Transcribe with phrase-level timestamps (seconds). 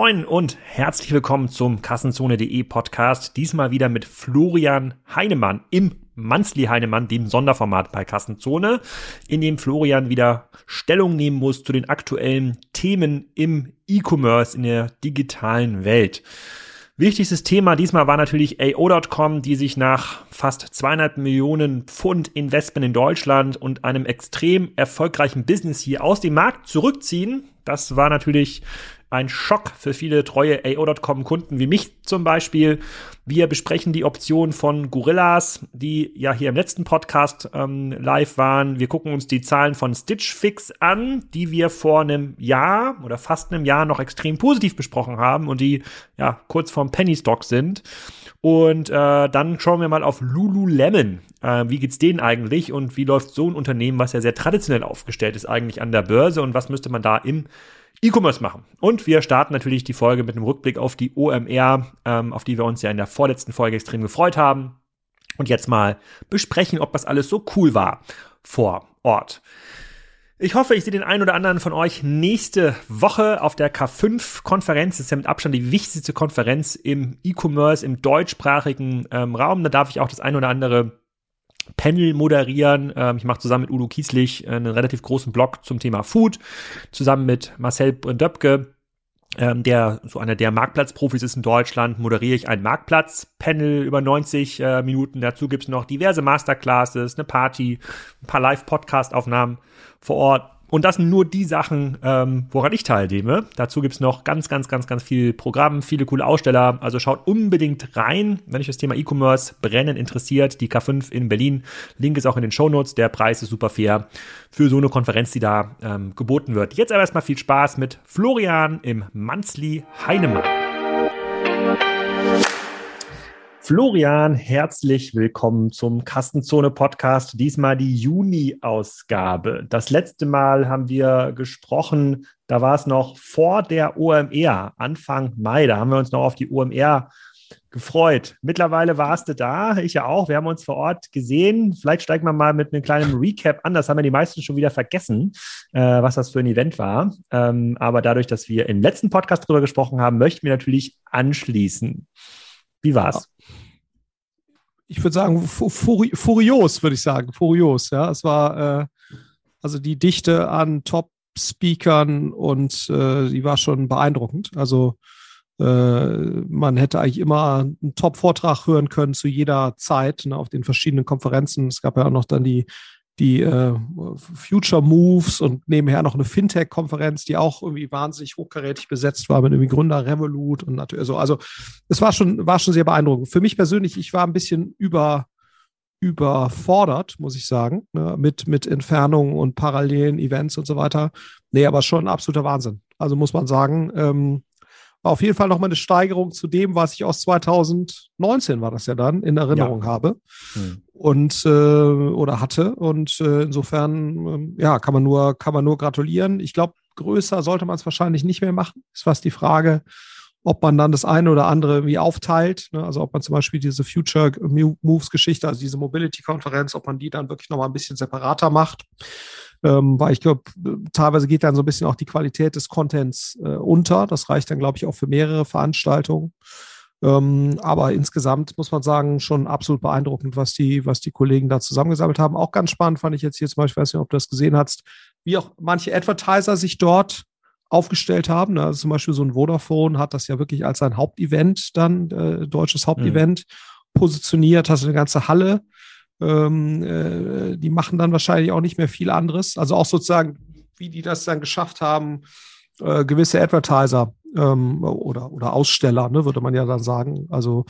[0.00, 3.36] Moin und herzlich willkommen zum Kassenzone.de Podcast.
[3.36, 8.80] Diesmal wieder mit Florian Heinemann im Manzli Heinemann, dem Sonderformat bei Kassenzone,
[9.26, 14.86] in dem Florian wieder Stellung nehmen muss zu den aktuellen Themen im E-Commerce in der
[15.02, 16.22] digitalen Welt.
[16.96, 22.92] Wichtigstes Thema diesmal war natürlich AO.com, die sich nach fast 200 Millionen Pfund Investment in
[22.92, 27.48] Deutschland und einem extrem erfolgreichen Business hier aus dem Markt zurückziehen.
[27.64, 28.62] Das war natürlich
[29.10, 32.80] ein Schock für viele treue AO.com-Kunden wie mich zum Beispiel.
[33.24, 38.78] Wir besprechen die Option von Gorillas, die ja hier im letzten Podcast ähm, live waren.
[38.78, 43.18] Wir gucken uns die Zahlen von Stitch Fix an, die wir vor einem Jahr oder
[43.18, 45.82] fast einem Jahr noch extrem positiv besprochen haben und die
[46.18, 47.82] ja kurz vorm Penny Stock sind.
[48.40, 51.20] Und äh, dann schauen wir mal auf Lululemon.
[51.42, 54.82] Äh, wie geht's denen eigentlich und wie läuft so ein Unternehmen, was ja sehr traditionell
[54.82, 57.46] aufgestellt ist, eigentlich an der Börse und was müsste man da im
[58.02, 58.64] E-Commerce machen.
[58.80, 62.56] Und wir starten natürlich die Folge mit einem Rückblick auf die OMR, ähm, auf die
[62.56, 64.76] wir uns ja in der vorletzten Folge extrem gefreut haben.
[65.36, 65.98] Und jetzt mal
[66.30, 68.02] besprechen, ob das alles so cool war
[68.42, 69.40] vor Ort.
[70.40, 74.98] Ich hoffe, ich sehe den einen oder anderen von euch nächste Woche auf der K5-Konferenz.
[74.98, 79.64] Das ist ja mit Abstand die wichtigste Konferenz im E-Commerce, im deutschsprachigen ähm, Raum.
[79.64, 80.97] Da darf ich auch das ein oder andere
[81.76, 82.92] Panel moderieren.
[82.96, 86.38] Ähm, ich mache zusammen mit Udo Kieslich einen relativ großen Blog zum Thema Food,
[86.92, 88.74] zusammen mit Marcel Döpke,
[89.36, 94.60] ähm, der so einer der Marktplatzprofis ist in Deutschland, moderiere ich ein Marktplatz-Panel über 90
[94.60, 95.20] äh, Minuten.
[95.20, 97.78] Dazu gibt's noch diverse Masterclasses, eine Party,
[98.22, 99.58] ein paar Live-Podcast-Aufnahmen
[100.00, 100.57] vor Ort.
[100.70, 103.46] Und das sind nur die Sachen, ähm, woran ich teilnehme.
[103.56, 106.78] Dazu gibt's noch ganz, ganz, ganz, ganz viel Programm, viele coole Aussteller.
[106.80, 110.60] Also schaut unbedingt rein, wenn euch das Thema E-Commerce brennend interessiert.
[110.60, 111.64] Die K5 in Berlin.
[111.96, 112.94] Link ist auch in den Show Notes.
[112.94, 114.08] Der Preis ist super fair
[114.50, 116.74] für so eine Konferenz, die da ähm, geboten wird.
[116.74, 120.67] Jetzt aber erstmal viel Spaß mit Florian im Manzli Heinemann.
[123.68, 127.38] Florian, herzlich willkommen zum Kastenzone Podcast.
[127.38, 129.66] Diesmal die Juni-Ausgabe.
[129.68, 135.66] Das letzte Mal haben wir gesprochen, da war es noch vor der OMR, Anfang Mai.
[135.66, 137.10] Da haben wir uns noch auf die OMR
[137.68, 138.38] gefreut.
[138.40, 140.30] Mittlerweile warst du da, ich ja auch.
[140.30, 141.74] Wir haben uns vor Ort gesehen.
[141.74, 143.74] Vielleicht steigen wir mal mit einem kleinen Recap an.
[143.74, 145.32] Das haben ja die meisten schon wieder vergessen,
[145.74, 147.14] äh, was das für ein Event war.
[147.30, 152.06] Ähm, aber dadurch, dass wir im letzten Podcast drüber gesprochen haben, möchten wir natürlich anschließen.
[152.82, 153.28] Wie war's?
[154.86, 157.32] Ich würde sagen, furi furios, würde ich sagen.
[157.32, 158.10] Furios, ja.
[158.10, 158.86] Es war äh,
[159.60, 164.50] also die Dichte an Top-Speakern und äh, die war schon beeindruckend.
[164.56, 164.96] Also
[165.58, 170.64] äh, man hätte eigentlich immer einen Top-Vortrag hören können zu jeder Zeit ne, auf den
[170.64, 171.68] verschiedenen Konferenzen.
[171.68, 172.66] Es gab ja auch noch dann die
[173.18, 173.74] die äh,
[174.34, 179.52] Future Moves und nebenher noch eine Fintech-Konferenz, die auch irgendwie wahnsinnig hochkarätig besetzt war mit
[179.52, 181.16] irgendwie Gründer Revolut und natürlich so.
[181.16, 181.38] Also
[181.88, 183.28] es war schon, war schon sehr beeindruckend.
[183.28, 185.26] Für mich persönlich, ich war ein bisschen über,
[186.00, 191.10] überfordert, muss ich sagen, ne, mit, mit Entfernungen und parallelen Events und so weiter.
[191.50, 192.82] Nee, aber schon ein absoluter Wahnsinn.
[192.98, 194.42] Also muss man sagen, ähm,
[195.02, 198.86] war auf jeden Fall nochmal eine Steigerung zu dem, was ich aus 2019 war das
[198.86, 199.88] ja dann in Erinnerung ja.
[199.88, 200.16] habe
[200.54, 200.82] hm.
[200.92, 202.74] und äh, oder hatte.
[202.74, 206.40] Und äh, insofern, äh, ja, kann man nur, kann man nur gratulieren.
[206.40, 208.82] Ich glaube, größer sollte man es wahrscheinlich nicht mehr machen.
[208.92, 209.82] Ist fast die Frage,
[210.48, 212.68] ob man dann das eine oder andere irgendwie aufteilt.
[212.72, 212.82] Ne?
[212.82, 214.32] Also ob man zum Beispiel diese Future
[214.82, 218.84] Moves Geschichte, also diese Mobility-Konferenz, ob man die dann wirklich nochmal ein bisschen separater macht
[219.64, 220.42] ähm, weil ich glaube,
[220.92, 224.06] teilweise geht dann so ein bisschen auch die Qualität des Contents äh, unter.
[224.06, 226.32] Das reicht dann, glaube ich, auch für mehrere Veranstaltungen.
[227.02, 231.60] Ähm, aber insgesamt muss man sagen, schon absolut beeindruckend, was die, was die Kollegen da
[231.60, 232.36] zusammengesammelt haben.
[232.36, 234.56] Auch ganz spannend fand ich jetzt hier zum Beispiel, weiß nicht, ob du das gesehen
[234.56, 234.82] hast,
[235.24, 237.24] wie auch manche Advertiser sich dort
[237.68, 238.54] aufgestellt haben.
[238.54, 238.64] Ne?
[238.64, 242.46] Also zum Beispiel so ein Vodafone hat das ja wirklich als sein Hauptevent dann, äh,
[242.46, 244.00] deutsches Hauptevent, mhm.
[244.00, 245.62] positioniert, hatte eine ganze Halle
[246.20, 249.56] ähm, äh, die machen dann wahrscheinlich auch nicht mehr viel anderes.
[249.56, 250.38] Also auch sozusagen,
[250.76, 252.22] wie die das dann geschafft haben,
[252.80, 257.64] äh, gewisse Advertiser ähm, oder, oder Aussteller, ne, würde man ja dann sagen, also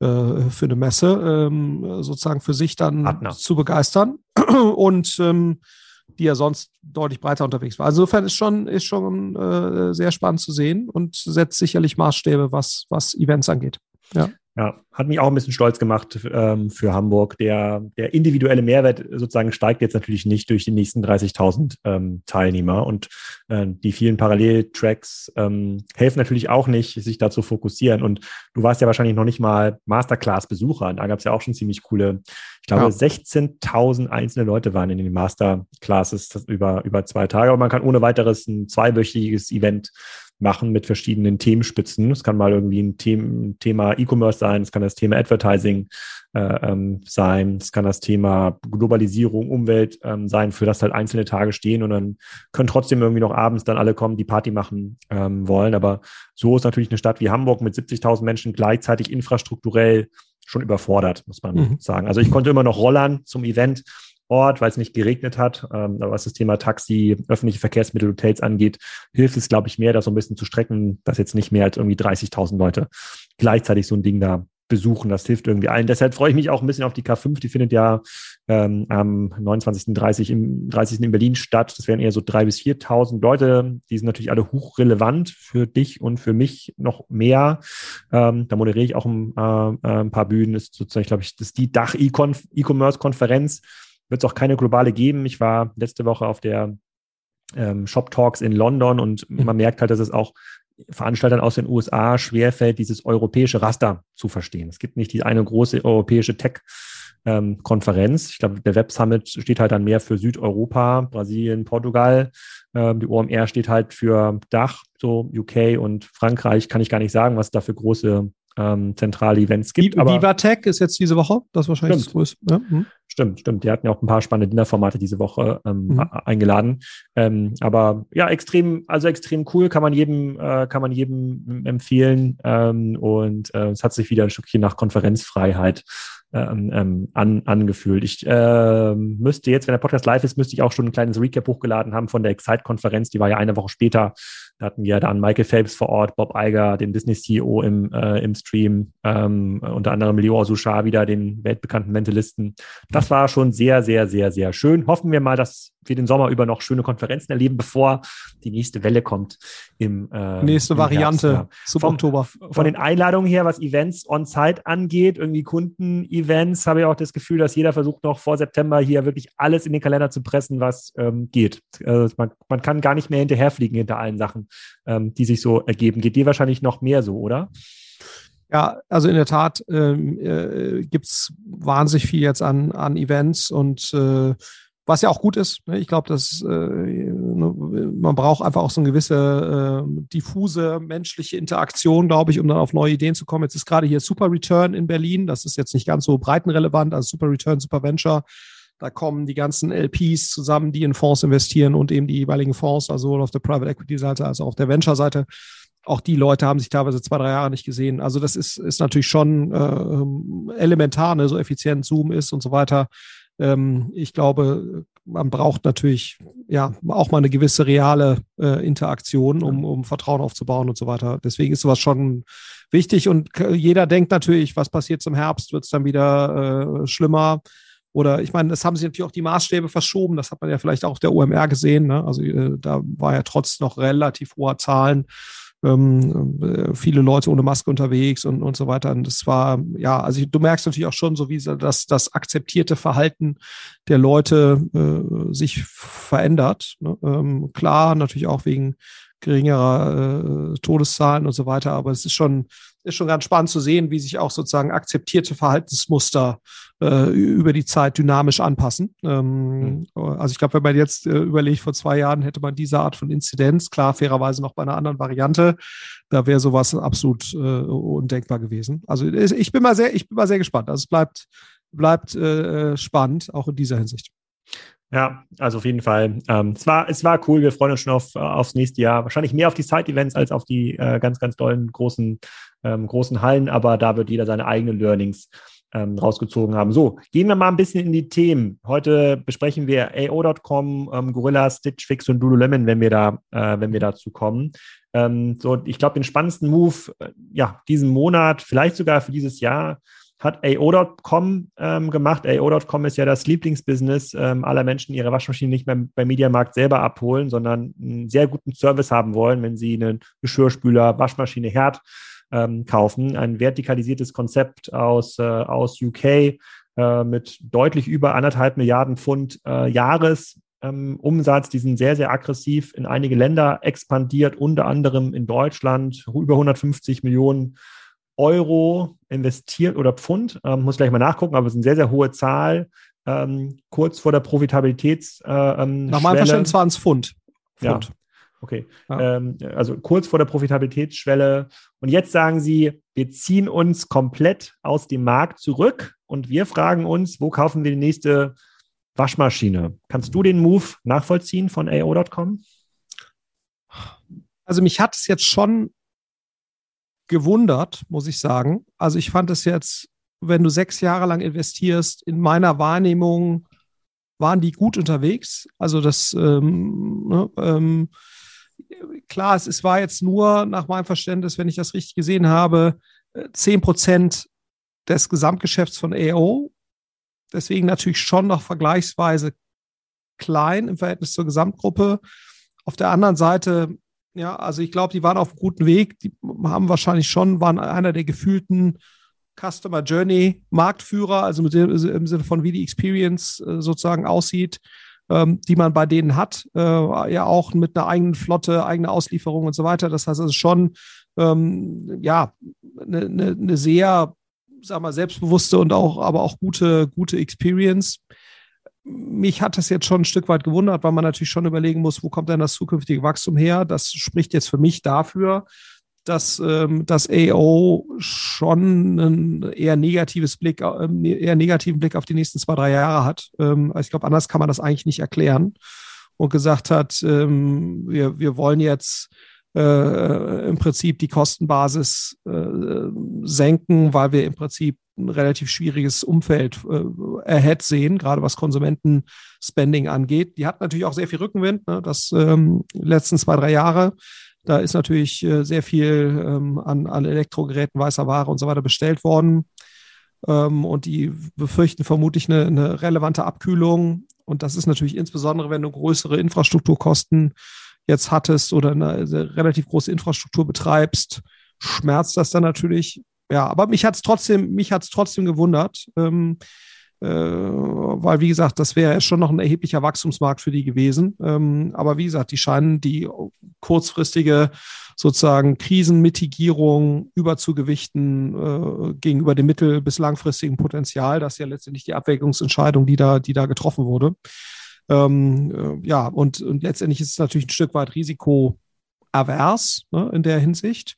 [0.00, 3.30] äh, für eine Messe ähm, sozusagen für sich dann Partner.
[3.30, 4.18] zu begeistern
[4.76, 5.60] und ähm,
[6.18, 7.86] die ja sonst deutlich breiter unterwegs war.
[7.86, 12.52] Also insofern ist schon, ist schon äh, sehr spannend zu sehen und setzt sicherlich Maßstäbe,
[12.52, 13.78] was, was Events angeht.
[14.14, 14.30] Ja.
[14.58, 17.38] Ja, hat mich auch ein bisschen stolz gemacht ähm, für Hamburg.
[17.38, 22.84] Der, der individuelle Mehrwert sozusagen steigt jetzt natürlich nicht durch die nächsten 30.000 ähm, Teilnehmer
[22.84, 23.08] und
[23.46, 28.02] äh, die vielen Paralleltracks ähm, helfen natürlich auch nicht, sich da zu fokussieren.
[28.02, 28.18] Und
[28.52, 30.92] du warst ja wahrscheinlich noch nicht mal Masterclass-Besucher.
[30.92, 32.20] Da gab es ja auch schon ziemlich coole,
[32.60, 32.88] ich glaube, ja.
[32.88, 37.50] 16.000 einzelne Leute waren in den Masterclasses über, über zwei Tage.
[37.50, 39.92] Aber man kann ohne weiteres ein zweiwöchiges Event
[40.38, 42.10] machen mit verschiedenen Themenspitzen.
[42.10, 45.88] Es kann mal irgendwie ein Thema E-Commerce sein, es kann das Thema Advertising
[46.34, 51.24] äh, ähm, sein, es kann das Thema Globalisierung, Umwelt ähm, sein, für das halt einzelne
[51.24, 52.18] Tage stehen und dann
[52.52, 55.74] können trotzdem irgendwie noch abends dann alle kommen, die Party machen ähm, wollen.
[55.74, 56.00] Aber
[56.34, 60.08] so ist natürlich eine Stadt wie Hamburg mit 70.000 Menschen gleichzeitig infrastrukturell
[60.46, 61.76] schon überfordert, muss man mhm.
[61.78, 62.06] sagen.
[62.06, 63.84] Also ich konnte immer noch rollern zum Event
[64.28, 65.66] Ort, weil es nicht geregnet hat.
[65.72, 68.78] Ähm, aber was das Thema Taxi, öffentliche Verkehrsmittel, Hotels angeht,
[69.12, 71.64] hilft es, glaube ich, mehr, das so ein bisschen zu strecken, dass jetzt nicht mehr
[71.64, 72.88] als irgendwie 30.000 Leute
[73.38, 75.08] gleichzeitig so ein Ding da besuchen.
[75.08, 75.86] Das hilft irgendwie allen.
[75.86, 77.40] Deshalb freue ich mich auch ein bisschen auf die K5.
[77.40, 78.02] Die findet ja
[78.46, 79.94] ähm, am 29.
[79.94, 80.30] 30.
[80.30, 81.00] Im, 30.
[81.00, 81.74] in Berlin statt.
[81.76, 83.80] Das wären eher so 3.000 bis 4.000 Leute.
[83.90, 87.60] Die sind natürlich alle hochrelevant für dich und für mich noch mehr.
[88.12, 90.52] Ähm, da moderiere ich auch ein, äh, ein paar Bühnen.
[90.52, 93.62] Das ist sozusagen, glaube ich, das ist die Dach-E-Commerce-Konferenz
[94.08, 95.26] wird es auch keine globale geben.
[95.26, 96.76] Ich war letzte Woche auf der
[97.56, 99.44] ähm, Shop Talks in London und mhm.
[99.44, 100.34] man merkt halt, dass es auch
[100.90, 104.68] Veranstaltern aus den USA schwerfällt, dieses europäische Raster zu verstehen.
[104.68, 106.60] Es gibt nicht die eine große europäische Tech-
[107.24, 108.30] ähm, Konferenz.
[108.30, 112.30] Ich glaube, der Web Summit steht halt dann mehr für Südeuropa, Brasilien, Portugal.
[112.74, 116.68] Ähm, die OMR steht halt für Dach, so UK und Frankreich.
[116.68, 119.98] Kann ich gar nicht sagen, was da für große ähm, zentrale Events gibt.
[119.98, 122.06] aber Vivatech ist jetzt diese Woche, das ist wahrscheinlich stimmt.
[122.06, 122.38] das größte.
[122.50, 122.60] Ja.
[122.68, 122.86] Hm.
[123.18, 123.64] Stimmt, stimmt.
[123.64, 126.08] Die hatten ja auch ein paar spannende Dinnerformate diese Woche ähm, mhm.
[126.24, 126.78] eingeladen.
[127.16, 132.38] Ähm, aber ja, extrem, also extrem cool, kann man jedem, äh, kann man jedem empfehlen.
[132.44, 135.82] Ähm, und äh, es hat sich wieder ein Stückchen nach Konferenzfreiheit
[136.32, 138.04] ähm, ähm, an, angefühlt.
[138.04, 141.20] Ich äh, müsste jetzt, wenn der Podcast live ist, müsste ich auch schon ein kleines
[141.20, 143.10] Recap hochgeladen haben von der Excite-Konferenz.
[143.10, 144.14] Die war ja eine Woche später.
[144.58, 148.34] Da hatten wir dann Michael Phelps vor Ort, Bob Iger, den Disney-CEO im, äh, im
[148.34, 152.56] Stream, ähm, unter anderem Leo Suchar wieder, den weltbekannten Mentalisten.
[152.90, 154.86] Das war schon sehr, sehr, sehr, sehr schön.
[154.86, 158.02] Hoffen wir mal, dass wir den Sommer über noch schöne Konferenzen erleben, bevor
[158.44, 159.38] die nächste Welle kommt
[159.78, 161.66] im äh, nächste im Variante Herbst, ja.
[161.66, 162.28] zum vom, Oktober.
[162.50, 167.12] Von den Einladungen her, was Events on Site angeht, irgendwie Kunden-Events, habe ich auch das
[167.12, 170.60] Gefühl, dass jeder versucht noch vor September hier wirklich alles in den Kalender zu pressen,
[170.60, 171.62] was ähm, geht.
[171.84, 174.47] Also man, man kann gar nicht mehr hinterherfliegen hinter allen Sachen,
[174.86, 176.00] ähm, die sich so ergeben.
[176.00, 177.50] Geht dir wahrscheinlich noch mehr so, oder?
[178.50, 183.92] Ja, also in der Tat ähm, äh, gibt wahnsinnig viel jetzt an, an Events und
[183.92, 184.34] äh,
[184.88, 185.60] was ja auch gut ist.
[185.68, 185.78] Ne?
[185.78, 187.54] Ich glaube, dass äh, ne,
[187.94, 192.56] man braucht einfach auch so eine gewisse äh, diffuse menschliche Interaktion, glaube ich, um dann
[192.56, 193.44] auf neue Ideen zu kommen.
[193.44, 195.26] Jetzt ist gerade hier Super Return in Berlin.
[195.26, 198.24] Das ist jetzt nicht ganz so breitenrelevant, also Super Return, Super Venture.
[198.78, 202.90] Da kommen die ganzen LPs zusammen, die in Fonds investieren und eben die jeweiligen Fonds,
[202.90, 205.26] also sowohl auf der Private Equity Seite als auch auf der Venture Seite.
[205.84, 208.00] Auch die Leute haben sich teilweise zwei, drei Jahre nicht gesehen.
[208.00, 211.28] Also das ist, ist natürlich schon äh, elementar, ne?
[211.28, 212.88] so effizient Zoom ist und so weiter
[213.38, 219.64] ähm, ich glaube, man braucht natürlich ja auch mal eine gewisse reale äh, Interaktion, um,
[219.64, 221.18] um Vertrauen aufzubauen und so weiter.
[221.22, 222.24] Deswegen ist sowas schon
[222.70, 227.40] wichtig und jeder denkt natürlich, was passiert zum Herbst, wird es dann wieder äh, schlimmer.
[227.92, 230.16] Oder ich meine, es haben sich natürlich auch die Maßstäbe verschoben.
[230.16, 231.86] Das hat man ja vielleicht auch auf der OMR gesehen.
[231.86, 232.04] Ne?
[232.04, 235.06] Also äh, da war ja trotz noch relativ hoher Zahlen
[235.64, 238.92] ähm, äh, viele Leute ohne Maske unterwegs und, und so weiter.
[238.92, 242.76] Und das war, ja, also du merkst natürlich auch schon, so wie das, das akzeptierte
[242.76, 243.36] Verhalten
[243.88, 246.76] der Leute äh, sich verändert.
[246.80, 246.96] Ne?
[247.02, 248.76] Ähm, klar, natürlich auch wegen
[249.20, 252.46] geringerer äh, Todeszahlen und so weiter, aber es ist schon,
[252.88, 256.40] ist schon ganz spannend zu sehen, wie sich auch sozusagen akzeptierte Verhaltensmuster
[256.82, 258.94] äh, über die Zeit dynamisch anpassen.
[259.02, 259.86] Ähm, mhm.
[259.94, 262.96] Also ich glaube, wenn man jetzt äh, überlegt, vor zwei Jahren hätte man diese Art
[262.96, 265.56] von Inzidenz, klar, fairerweise noch bei einer anderen Variante,
[266.08, 268.82] da wäre sowas absolut äh, undenkbar gewesen.
[268.86, 270.68] Also ich bin mal sehr, ich bin mal sehr gespannt.
[270.68, 271.26] Also es bleibt,
[271.72, 274.10] bleibt äh, spannend, auch in dieser Hinsicht.
[274.90, 276.18] Ja, also auf jeden Fall.
[276.28, 277.42] Ähm, es, war, es war cool.
[277.42, 279.02] Wir freuen uns schon auf, aufs nächste Jahr.
[279.02, 282.18] Wahrscheinlich mehr auf die Side-Events als auf die äh, ganz, ganz tollen großen,
[282.64, 285.28] ähm, großen Hallen, aber da wird jeder seine eigenen Learnings
[285.74, 286.72] ähm, rausgezogen haben.
[286.72, 288.58] So, gehen wir mal ein bisschen in die Themen.
[288.66, 293.72] Heute besprechen wir AO.com, ähm, Gorilla, Stitch Fix und Lululemon, wenn wir da, äh, wenn
[293.72, 294.52] wir dazu kommen.
[294.94, 299.40] Ähm, so, ich glaube, den spannendsten Move, äh, ja, diesen Monat, vielleicht sogar für dieses
[299.40, 299.78] Jahr,
[300.20, 302.26] hat AO.com ähm, gemacht.
[302.26, 306.54] AO.com ist ja das Lieblingsbusiness ähm, aller Menschen, die ihre Waschmaschine nicht mehr beim Mediamarkt
[306.54, 311.80] selber abholen, sondern einen sehr guten Service haben wollen, wenn sie einen Geschirrspüler, Waschmaschine, Herd
[312.30, 313.16] ähm, kaufen.
[313.16, 319.68] Ein vertikalisiertes Konzept aus, äh, aus UK äh, mit deutlich über anderthalb Milliarden Pfund äh,
[319.68, 320.40] Jahres.
[320.60, 326.04] Ähm, Umsatz, die sind sehr, sehr aggressiv in einige Länder expandiert, unter anderem in Deutschland,
[326.06, 327.56] über 150 Millionen
[328.16, 331.90] Euro investiert oder Pfund, ähm, muss gleich mal nachgucken, aber es ist eine sehr, sehr
[331.90, 332.68] hohe Zahl,
[333.06, 335.20] ähm, kurz vor der Profitabilitäts.
[335.24, 337.14] Äh, ähm, Nach meinem Verständnis waren es Pfund.
[337.56, 337.92] Pfund.
[338.40, 338.66] Okay.
[338.88, 339.16] Ja.
[339.16, 341.48] Ähm, also kurz vor der Profitabilitätsschwelle.
[341.80, 346.86] Und jetzt sagen Sie, wir ziehen uns komplett aus dem Markt zurück und wir fragen
[346.86, 348.34] uns, wo kaufen wir die nächste
[348.94, 349.78] Waschmaschine?
[349.88, 352.42] Kannst du den Move nachvollziehen von AO.com?
[354.44, 355.72] Also mich hat es jetzt schon
[357.08, 358.66] gewundert, muss ich sagen.
[358.76, 359.88] Also ich fand es jetzt,
[360.20, 363.46] wenn du sechs Jahre lang investierst, in meiner Wahrnehmung
[364.18, 365.46] waren die gut unterwegs.
[365.58, 367.88] Also das, ähm, ne, ähm,
[369.08, 372.78] klar, es, es war jetzt nur nach meinem Verständnis, wenn ich das richtig gesehen habe,
[373.14, 374.28] äh, zehn Prozent
[374.88, 376.52] des Gesamtgeschäfts von AO.
[377.32, 379.32] Deswegen natürlich schon noch vergleichsweise
[380.18, 382.00] klein im Verhältnis zur Gesamtgruppe.
[382.64, 383.76] Auf der anderen Seite,
[384.14, 385.98] ja, also ich glaube, die waren auf einem guten Weg.
[386.00, 386.12] Die
[386.44, 388.78] haben wahrscheinlich schon, waren einer der gefühlten
[389.38, 394.58] Customer Journey Marktführer, also mit dem, im Sinne von wie die Experience äh, sozusagen aussieht
[395.10, 399.46] ähm, die man bei denen hat, äh, ja auch mit einer eigenen Flotte, eigene Auslieferung
[399.46, 399.88] und so weiter.
[399.88, 400.74] Das heißt, es ist schon
[401.16, 402.32] ähm, ja
[402.80, 404.14] eine ne, ne sehr,
[404.62, 408.00] sag mal, selbstbewusste und auch, aber auch gute, gute Experience.
[408.84, 412.02] Mich hat das jetzt schon ein Stück weit gewundert, weil man natürlich schon überlegen muss,
[412.02, 413.64] wo kommt denn das zukünftige Wachstum her?
[413.64, 415.44] Das spricht jetzt für mich dafür,
[416.08, 422.14] dass ähm, das AO schon ein eher negatives Blick, äh, eher negativen Blick auf die
[422.14, 423.30] nächsten zwei, drei Jahre hat.
[423.38, 425.54] Ähm, also ich glaube, anders kann man das eigentlich nicht erklären.
[426.16, 429.08] Und gesagt hat, ähm, wir, wir wollen jetzt
[429.56, 432.90] äh, im Prinzip die Kostenbasis äh,
[433.22, 436.84] senken, weil wir im Prinzip ein relativ schwieriges Umfeld äh,
[437.24, 440.36] ahead sehen, gerade was Konsumentenspending angeht.
[440.38, 443.94] Die hat natürlich auch sehr viel Rückenwind, ne, das ähm, letzten zwei, drei Jahre.
[444.44, 448.62] Da ist natürlich äh, sehr viel ähm, an, an Elektrogeräten, weißer Ware und so weiter
[448.62, 449.46] bestellt worden.
[450.26, 454.04] Ähm, und die befürchten vermutlich eine, eine relevante Abkühlung.
[454.24, 457.34] Und das ist natürlich insbesondere, wenn du größere Infrastrukturkosten
[457.86, 461.22] jetzt hattest oder eine, relativ große Infrastruktur betreibst,
[461.58, 463.02] schmerzt das dann natürlich.
[463.30, 465.86] Ja, aber mich hat es trotzdem, mich hat es trotzdem gewundert.
[465.96, 466.44] Ähm, äh,
[467.06, 471.16] weil, wie gesagt, das wäre schon noch ein erheblicher Wachstumsmarkt für die gewesen.
[471.22, 473.08] Ähm, aber wie gesagt, die scheinen die
[473.60, 474.50] kurzfristige
[474.96, 481.20] sozusagen Krisenmitigierung überzugewichten äh, gegenüber dem mittel- bis langfristigen Potenzial.
[481.20, 484.16] Das ist ja letztendlich die Abwägungsentscheidung, die da, die da getroffen wurde.
[484.88, 490.22] Ähm, äh, ja, und, und letztendlich ist es natürlich ein Stück weit risikoavers ne, in
[490.22, 490.96] der Hinsicht.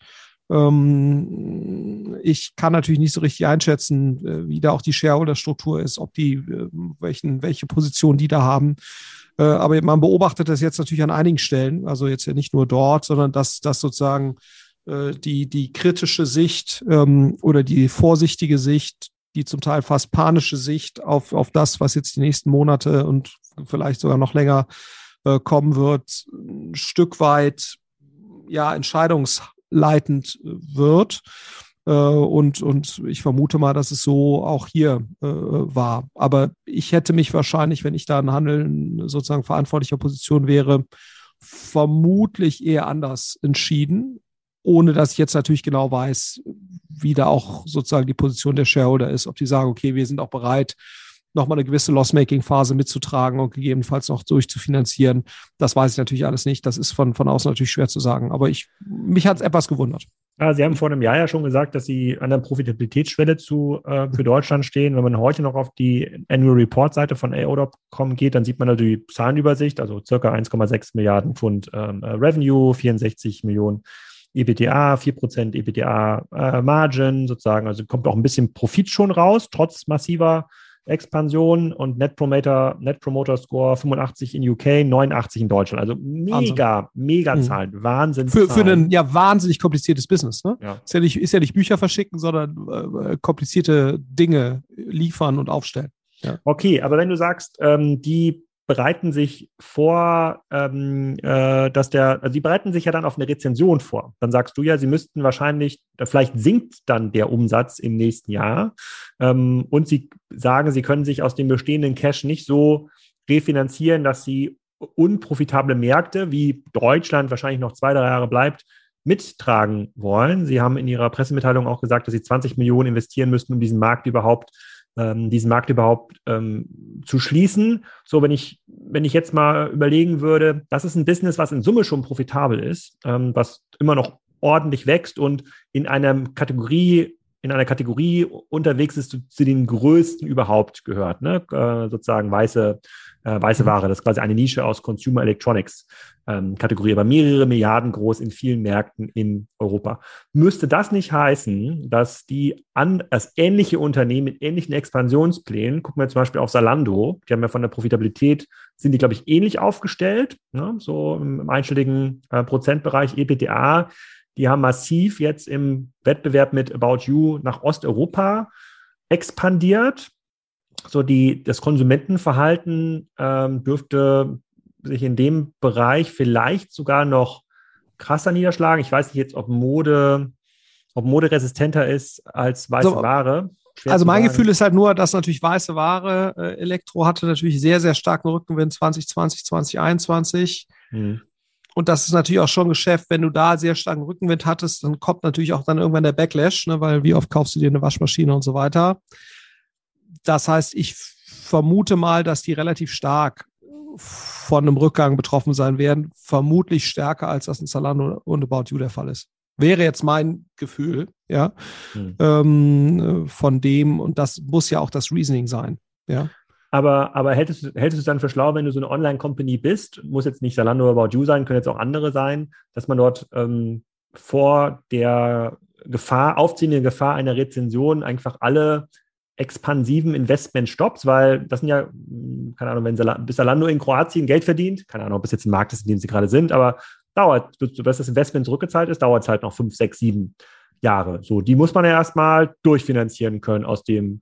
[0.50, 5.98] Ähm, ich kann natürlich nicht so richtig einschätzen, äh, wie da auch die Shareholder-Struktur ist,
[5.98, 8.76] ob die, äh, welchen, welche Position die da haben.
[9.38, 12.66] Äh, aber man beobachtet das jetzt natürlich an einigen Stellen, also jetzt ja nicht nur
[12.66, 14.36] dort, sondern dass, dass sozusagen
[14.86, 21.04] die, die kritische Sicht ähm, oder die vorsichtige Sicht, die zum Teil fast panische Sicht
[21.04, 24.66] auf, auf das, was jetzt die nächsten Monate und vielleicht sogar noch länger
[25.44, 27.76] kommen wird, ein Stück weit
[28.48, 31.22] ja, Entscheidungs leitend äh, wird.
[31.86, 36.08] Äh, und, und ich vermute mal, dass es so auch hier äh, war.
[36.14, 40.84] Aber ich hätte mich wahrscheinlich, wenn ich da ein Handeln sozusagen verantwortlicher Position wäre,
[41.38, 44.20] vermutlich eher anders entschieden,
[44.62, 46.42] ohne dass ich jetzt natürlich genau weiß,
[46.88, 50.20] wie da auch sozusagen die Position der Shareholder ist, ob die sagen, okay, wir sind
[50.20, 50.76] auch bereit,
[51.34, 55.24] nochmal eine gewisse Loss-Making-Phase mitzutragen und gegebenenfalls noch durchzufinanzieren.
[55.58, 56.66] Das weiß ich natürlich alles nicht.
[56.66, 58.32] Das ist von, von außen natürlich schwer zu sagen.
[58.32, 60.04] Aber ich, mich hat es etwas gewundert.
[60.54, 64.08] Sie haben vor einem Jahr ja schon gesagt, dass Sie an der Profitabilitätsschwelle zu, äh,
[64.10, 64.96] für Deutschland stehen.
[64.96, 68.68] Wenn man heute noch auf die Annual Report Seite von AO.com geht, dann sieht man
[68.68, 73.82] natürlich die Zahlenübersicht, also circa 1,6 Milliarden Pfund ähm, äh, Revenue, 64 Millionen
[74.32, 77.66] EBITDA, 4% EBITDA äh, Margin sozusagen.
[77.66, 80.48] Also kommt auch ein bisschen Profit schon raus, trotz massiver
[80.86, 85.80] Expansion und Net Promoter, Net Promoter Score 85 in UK, 89 in Deutschland.
[85.80, 86.88] Also mega, Wahnsinn.
[86.94, 87.42] mega mhm.
[87.42, 87.70] Zahlen.
[87.70, 87.82] Mhm.
[87.82, 88.28] Wahnsinn.
[88.28, 90.42] Für, für ein ja wahnsinnig kompliziertes Business.
[90.44, 90.56] Ne?
[90.60, 90.80] Ja.
[90.84, 95.90] Ist, ja nicht, ist ja nicht Bücher verschicken, sondern äh, komplizierte Dinge liefern und aufstellen.
[96.22, 96.38] Ja.
[96.44, 102.32] Okay, aber wenn du sagst, ähm, die bereiten sich vor, ähm, äh, dass der, also
[102.32, 104.14] sie bereiten sich ja dann auf eine Rezension vor.
[104.20, 108.76] Dann sagst du ja, sie müssten wahrscheinlich, vielleicht sinkt dann der Umsatz im nächsten Jahr
[109.18, 112.90] ähm, und sie sagen, sie können sich aus dem bestehenden Cash nicht so
[113.28, 118.66] refinanzieren, dass sie unprofitable Märkte, wie Deutschland wahrscheinlich noch zwei, drei Jahre bleibt,
[119.02, 120.46] mittragen wollen.
[120.46, 123.80] Sie haben in Ihrer Pressemitteilung auch gesagt, dass Sie 20 Millionen investieren müssten, um diesen
[123.80, 124.50] Markt überhaupt
[124.96, 127.84] ähm, diesen Markt überhaupt ähm, zu schließen.
[128.04, 131.62] So, wenn ich, wenn ich jetzt mal überlegen würde, das ist ein Business, was in
[131.62, 137.52] Summe schon profitabel ist, ähm, was immer noch ordentlich wächst und in einer Kategorie in
[137.52, 141.42] einer Kategorie unterwegs ist, zu, zu den größten überhaupt gehört, ne?
[141.50, 142.80] Äh, sozusagen weiße
[143.24, 143.66] äh, weiße mhm.
[143.66, 143.88] Ware.
[143.88, 145.86] Das ist quasi eine Nische aus Consumer Electronics
[146.26, 150.00] ähm, Kategorie, aber mehrere Milliarden groß in vielen Märkten in Europa.
[150.32, 156.08] Müsste das nicht heißen, dass die an, das ähnliche Unternehmen mit ähnlichen Expansionsplänen, gucken wir
[156.08, 158.46] zum Beispiel auf Salando, die haben ja von der Profitabilität,
[158.76, 160.74] sind die, glaube ich, ähnlich aufgestellt, ne?
[160.78, 163.90] so im einstelligen äh, Prozentbereich EPTA.
[164.36, 168.48] Die haben massiv jetzt im Wettbewerb mit About You nach Osteuropa
[169.08, 170.10] expandiert.
[170.88, 174.38] So die, das Konsumentenverhalten ähm, dürfte
[174.82, 177.42] sich in dem Bereich vielleicht sogar noch
[177.98, 178.80] krasser niederschlagen.
[178.80, 180.32] Ich weiß nicht jetzt, ob Mode,
[180.94, 183.50] ob Mode resistenter ist als weiße so, Ware.
[183.78, 187.60] Schwer also mein Gefühl ist halt nur, dass natürlich weiße Ware, äh, Elektro hatte natürlich
[187.60, 190.66] sehr, sehr starken Rückenwind 2020, 2021.
[190.90, 191.20] Hm.
[191.74, 194.82] Und das ist natürlich auch schon ein Geschäft, wenn du da sehr starken Rückenwind hattest,
[194.82, 197.68] dann kommt natürlich auch dann irgendwann der Backlash, ne, weil wie oft kaufst du dir
[197.68, 199.00] eine Waschmaschine und so weiter.
[200.24, 203.46] Das heißt, ich vermute mal, dass die relativ stark
[203.96, 208.78] von einem Rückgang betroffen sein werden, vermutlich stärker als das in Zalando und About You
[208.78, 209.28] der Fall ist.
[209.56, 211.52] Wäre jetzt mein Gefühl, ja,
[211.92, 212.16] hm.
[212.18, 216.30] ähm, von dem, und das muss ja auch das Reasoning sein, ja.
[216.70, 220.02] Aber, aber hältst, hältst du es dann für schlau, wenn du so eine Online-Company bist,
[220.04, 222.96] muss jetzt nicht Zalando oder About You sein, können jetzt auch andere sein, dass man
[222.96, 223.82] dort ähm,
[224.14, 228.88] vor der Gefahr, aufziehenden Gefahr einer Rezension einfach alle
[229.40, 234.26] expansiven Investment-Stops, weil das sind ja, hm, keine Ahnung, wenn Sal bis Salando in Kroatien
[234.26, 236.52] Geld verdient, keine Ahnung, ob es jetzt ein Markt ist, in dem sie gerade sind,
[236.52, 236.78] aber
[237.14, 240.34] dauert, bis das Investment zurückgezahlt ist, dauert es halt noch fünf, sechs, sieben
[240.82, 241.20] Jahre.
[241.22, 244.20] So, die muss man ja erstmal durchfinanzieren können aus dem,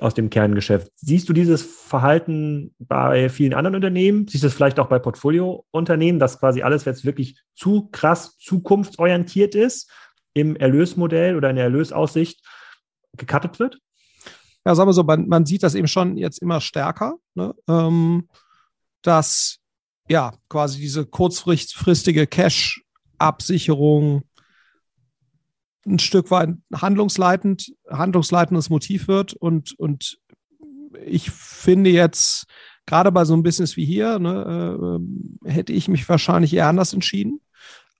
[0.00, 0.90] aus dem Kerngeschäft.
[0.96, 4.26] Siehst du dieses Verhalten bei vielen anderen Unternehmen?
[4.28, 9.54] Siehst du es vielleicht auch bei Portfoliounternehmen, dass quasi alles jetzt wirklich zu krass zukunftsorientiert
[9.54, 9.90] ist
[10.34, 12.44] im Erlösmodell oder in der Erlösaussicht
[13.16, 13.78] gecuttet wird?
[14.66, 17.54] Ja, sagen wir so, man, man sieht das eben schon jetzt immer stärker, ne?
[17.68, 18.28] ähm,
[19.02, 19.58] dass
[20.08, 24.22] ja quasi diese kurzfristige Cash-Absicherung
[25.86, 30.18] ein Stück weit handlungsleitend, handlungsleitendes Motiv wird und, und
[31.04, 32.46] ich finde jetzt,
[32.86, 34.98] gerade bei so einem Business wie hier, ne,
[35.44, 37.40] äh, hätte ich mich wahrscheinlich eher anders entschieden.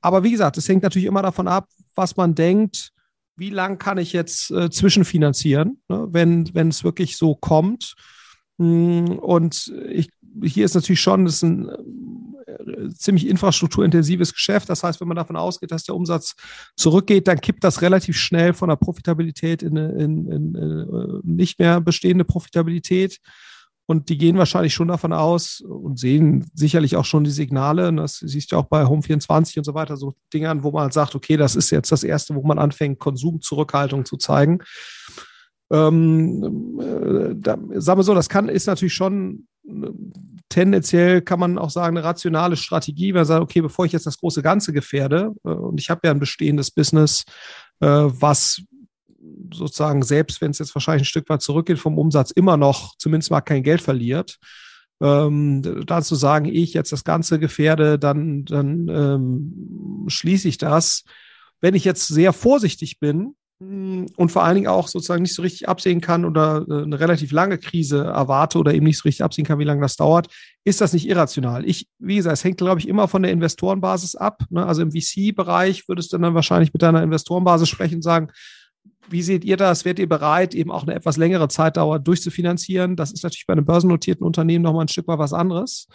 [0.00, 2.92] Aber wie gesagt, es hängt natürlich immer davon ab, was man denkt,
[3.36, 7.94] wie lang kann ich jetzt äh, zwischenfinanzieren, ne, wenn, wenn es wirklich so kommt.
[8.58, 10.10] Mm, und ich,
[10.42, 14.68] hier ist natürlich schon, das ist ein äh, ziemlich infrastrukturintensives Geschäft.
[14.68, 16.34] Das heißt, wenn man davon ausgeht, dass der Umsatz
[16.76, 21.58] zurückgeht, dann kippt das relativ schnell von der Profitabilität in, in, in, in äh, nicht
[21.58, 23.20] mehr bestehende Profitabilität.
[23.86, 27.88] Und die gehen wahrscheinlich schon davon aus und sehen sicherlich auch schon die Signale.
[27.88, 31.14] Und das siehst du auch bei Home24 und so weiter, so Dingern, wo man sagt,
[31.14, 34.58] okay, das ist jetzt das erste, wo man anfängt, Konsumzurückhaltung zu zeigen.
[35.70, 39.90] Ähm, äh, da, sagen wir so, das kann, ist natürlich schon äh,
[40.48, 44.06] tendenziell kann man auch sagen, eine rationale Strategie, weil man sagt, okay, bevor ich jetzt
[44.06, 47.24] das große Ganze gefährde, äh, und ich habe ja ein bestehendes Business,
[47.78, 48.62] was
[49.52, 53.30] sozusagen, selbst wenn es jetzt wahrscheinlich ein Stück weit zurückgeht vom Umsatz, immer noch zumindest
[53.30, 54.38] mal kein Geld verliert.
[55.00, 61.04] Ähm, da zu sagen, ich jetzt das Ganze gefährde, dann, dann ähm, schließe ich das.
[61.60, 65.42] Wenn ich jetzt sehr vorsichtig bin hm, und vor allen Dingen auch sozusagen nicht so
[65.42, 69.24] richtig absehen kann oder äh, eine relativ lange Krise erwarte oder eben nicht so richtig
[69.24, 70.28] absehen kann, wie lange das dauert,
[70.64, 71.64] ist das nicht irrational.
[71.66, 74.44] Ich, wie gesagt, es hängt, glaube ich, immer von der Investorenbasis ab.
[74.50, 74.64] Ne?
[74.64, 78.28] Also im VC-Bereich würdest du dann wahrscheinlich mit deiner Investorenbasis sprechen und sagen,
[79.08, 79.84] wie seht ihr das?
[79.84, 82.96] Werdet ihr bereit, eben auch eine etwas längere Zeitdauer durchzufinanzieren?
[82.96, 85.88] Das ist natürlich bei einem börsennotierten Unternehmen nochmal ein Stück weit was anderes.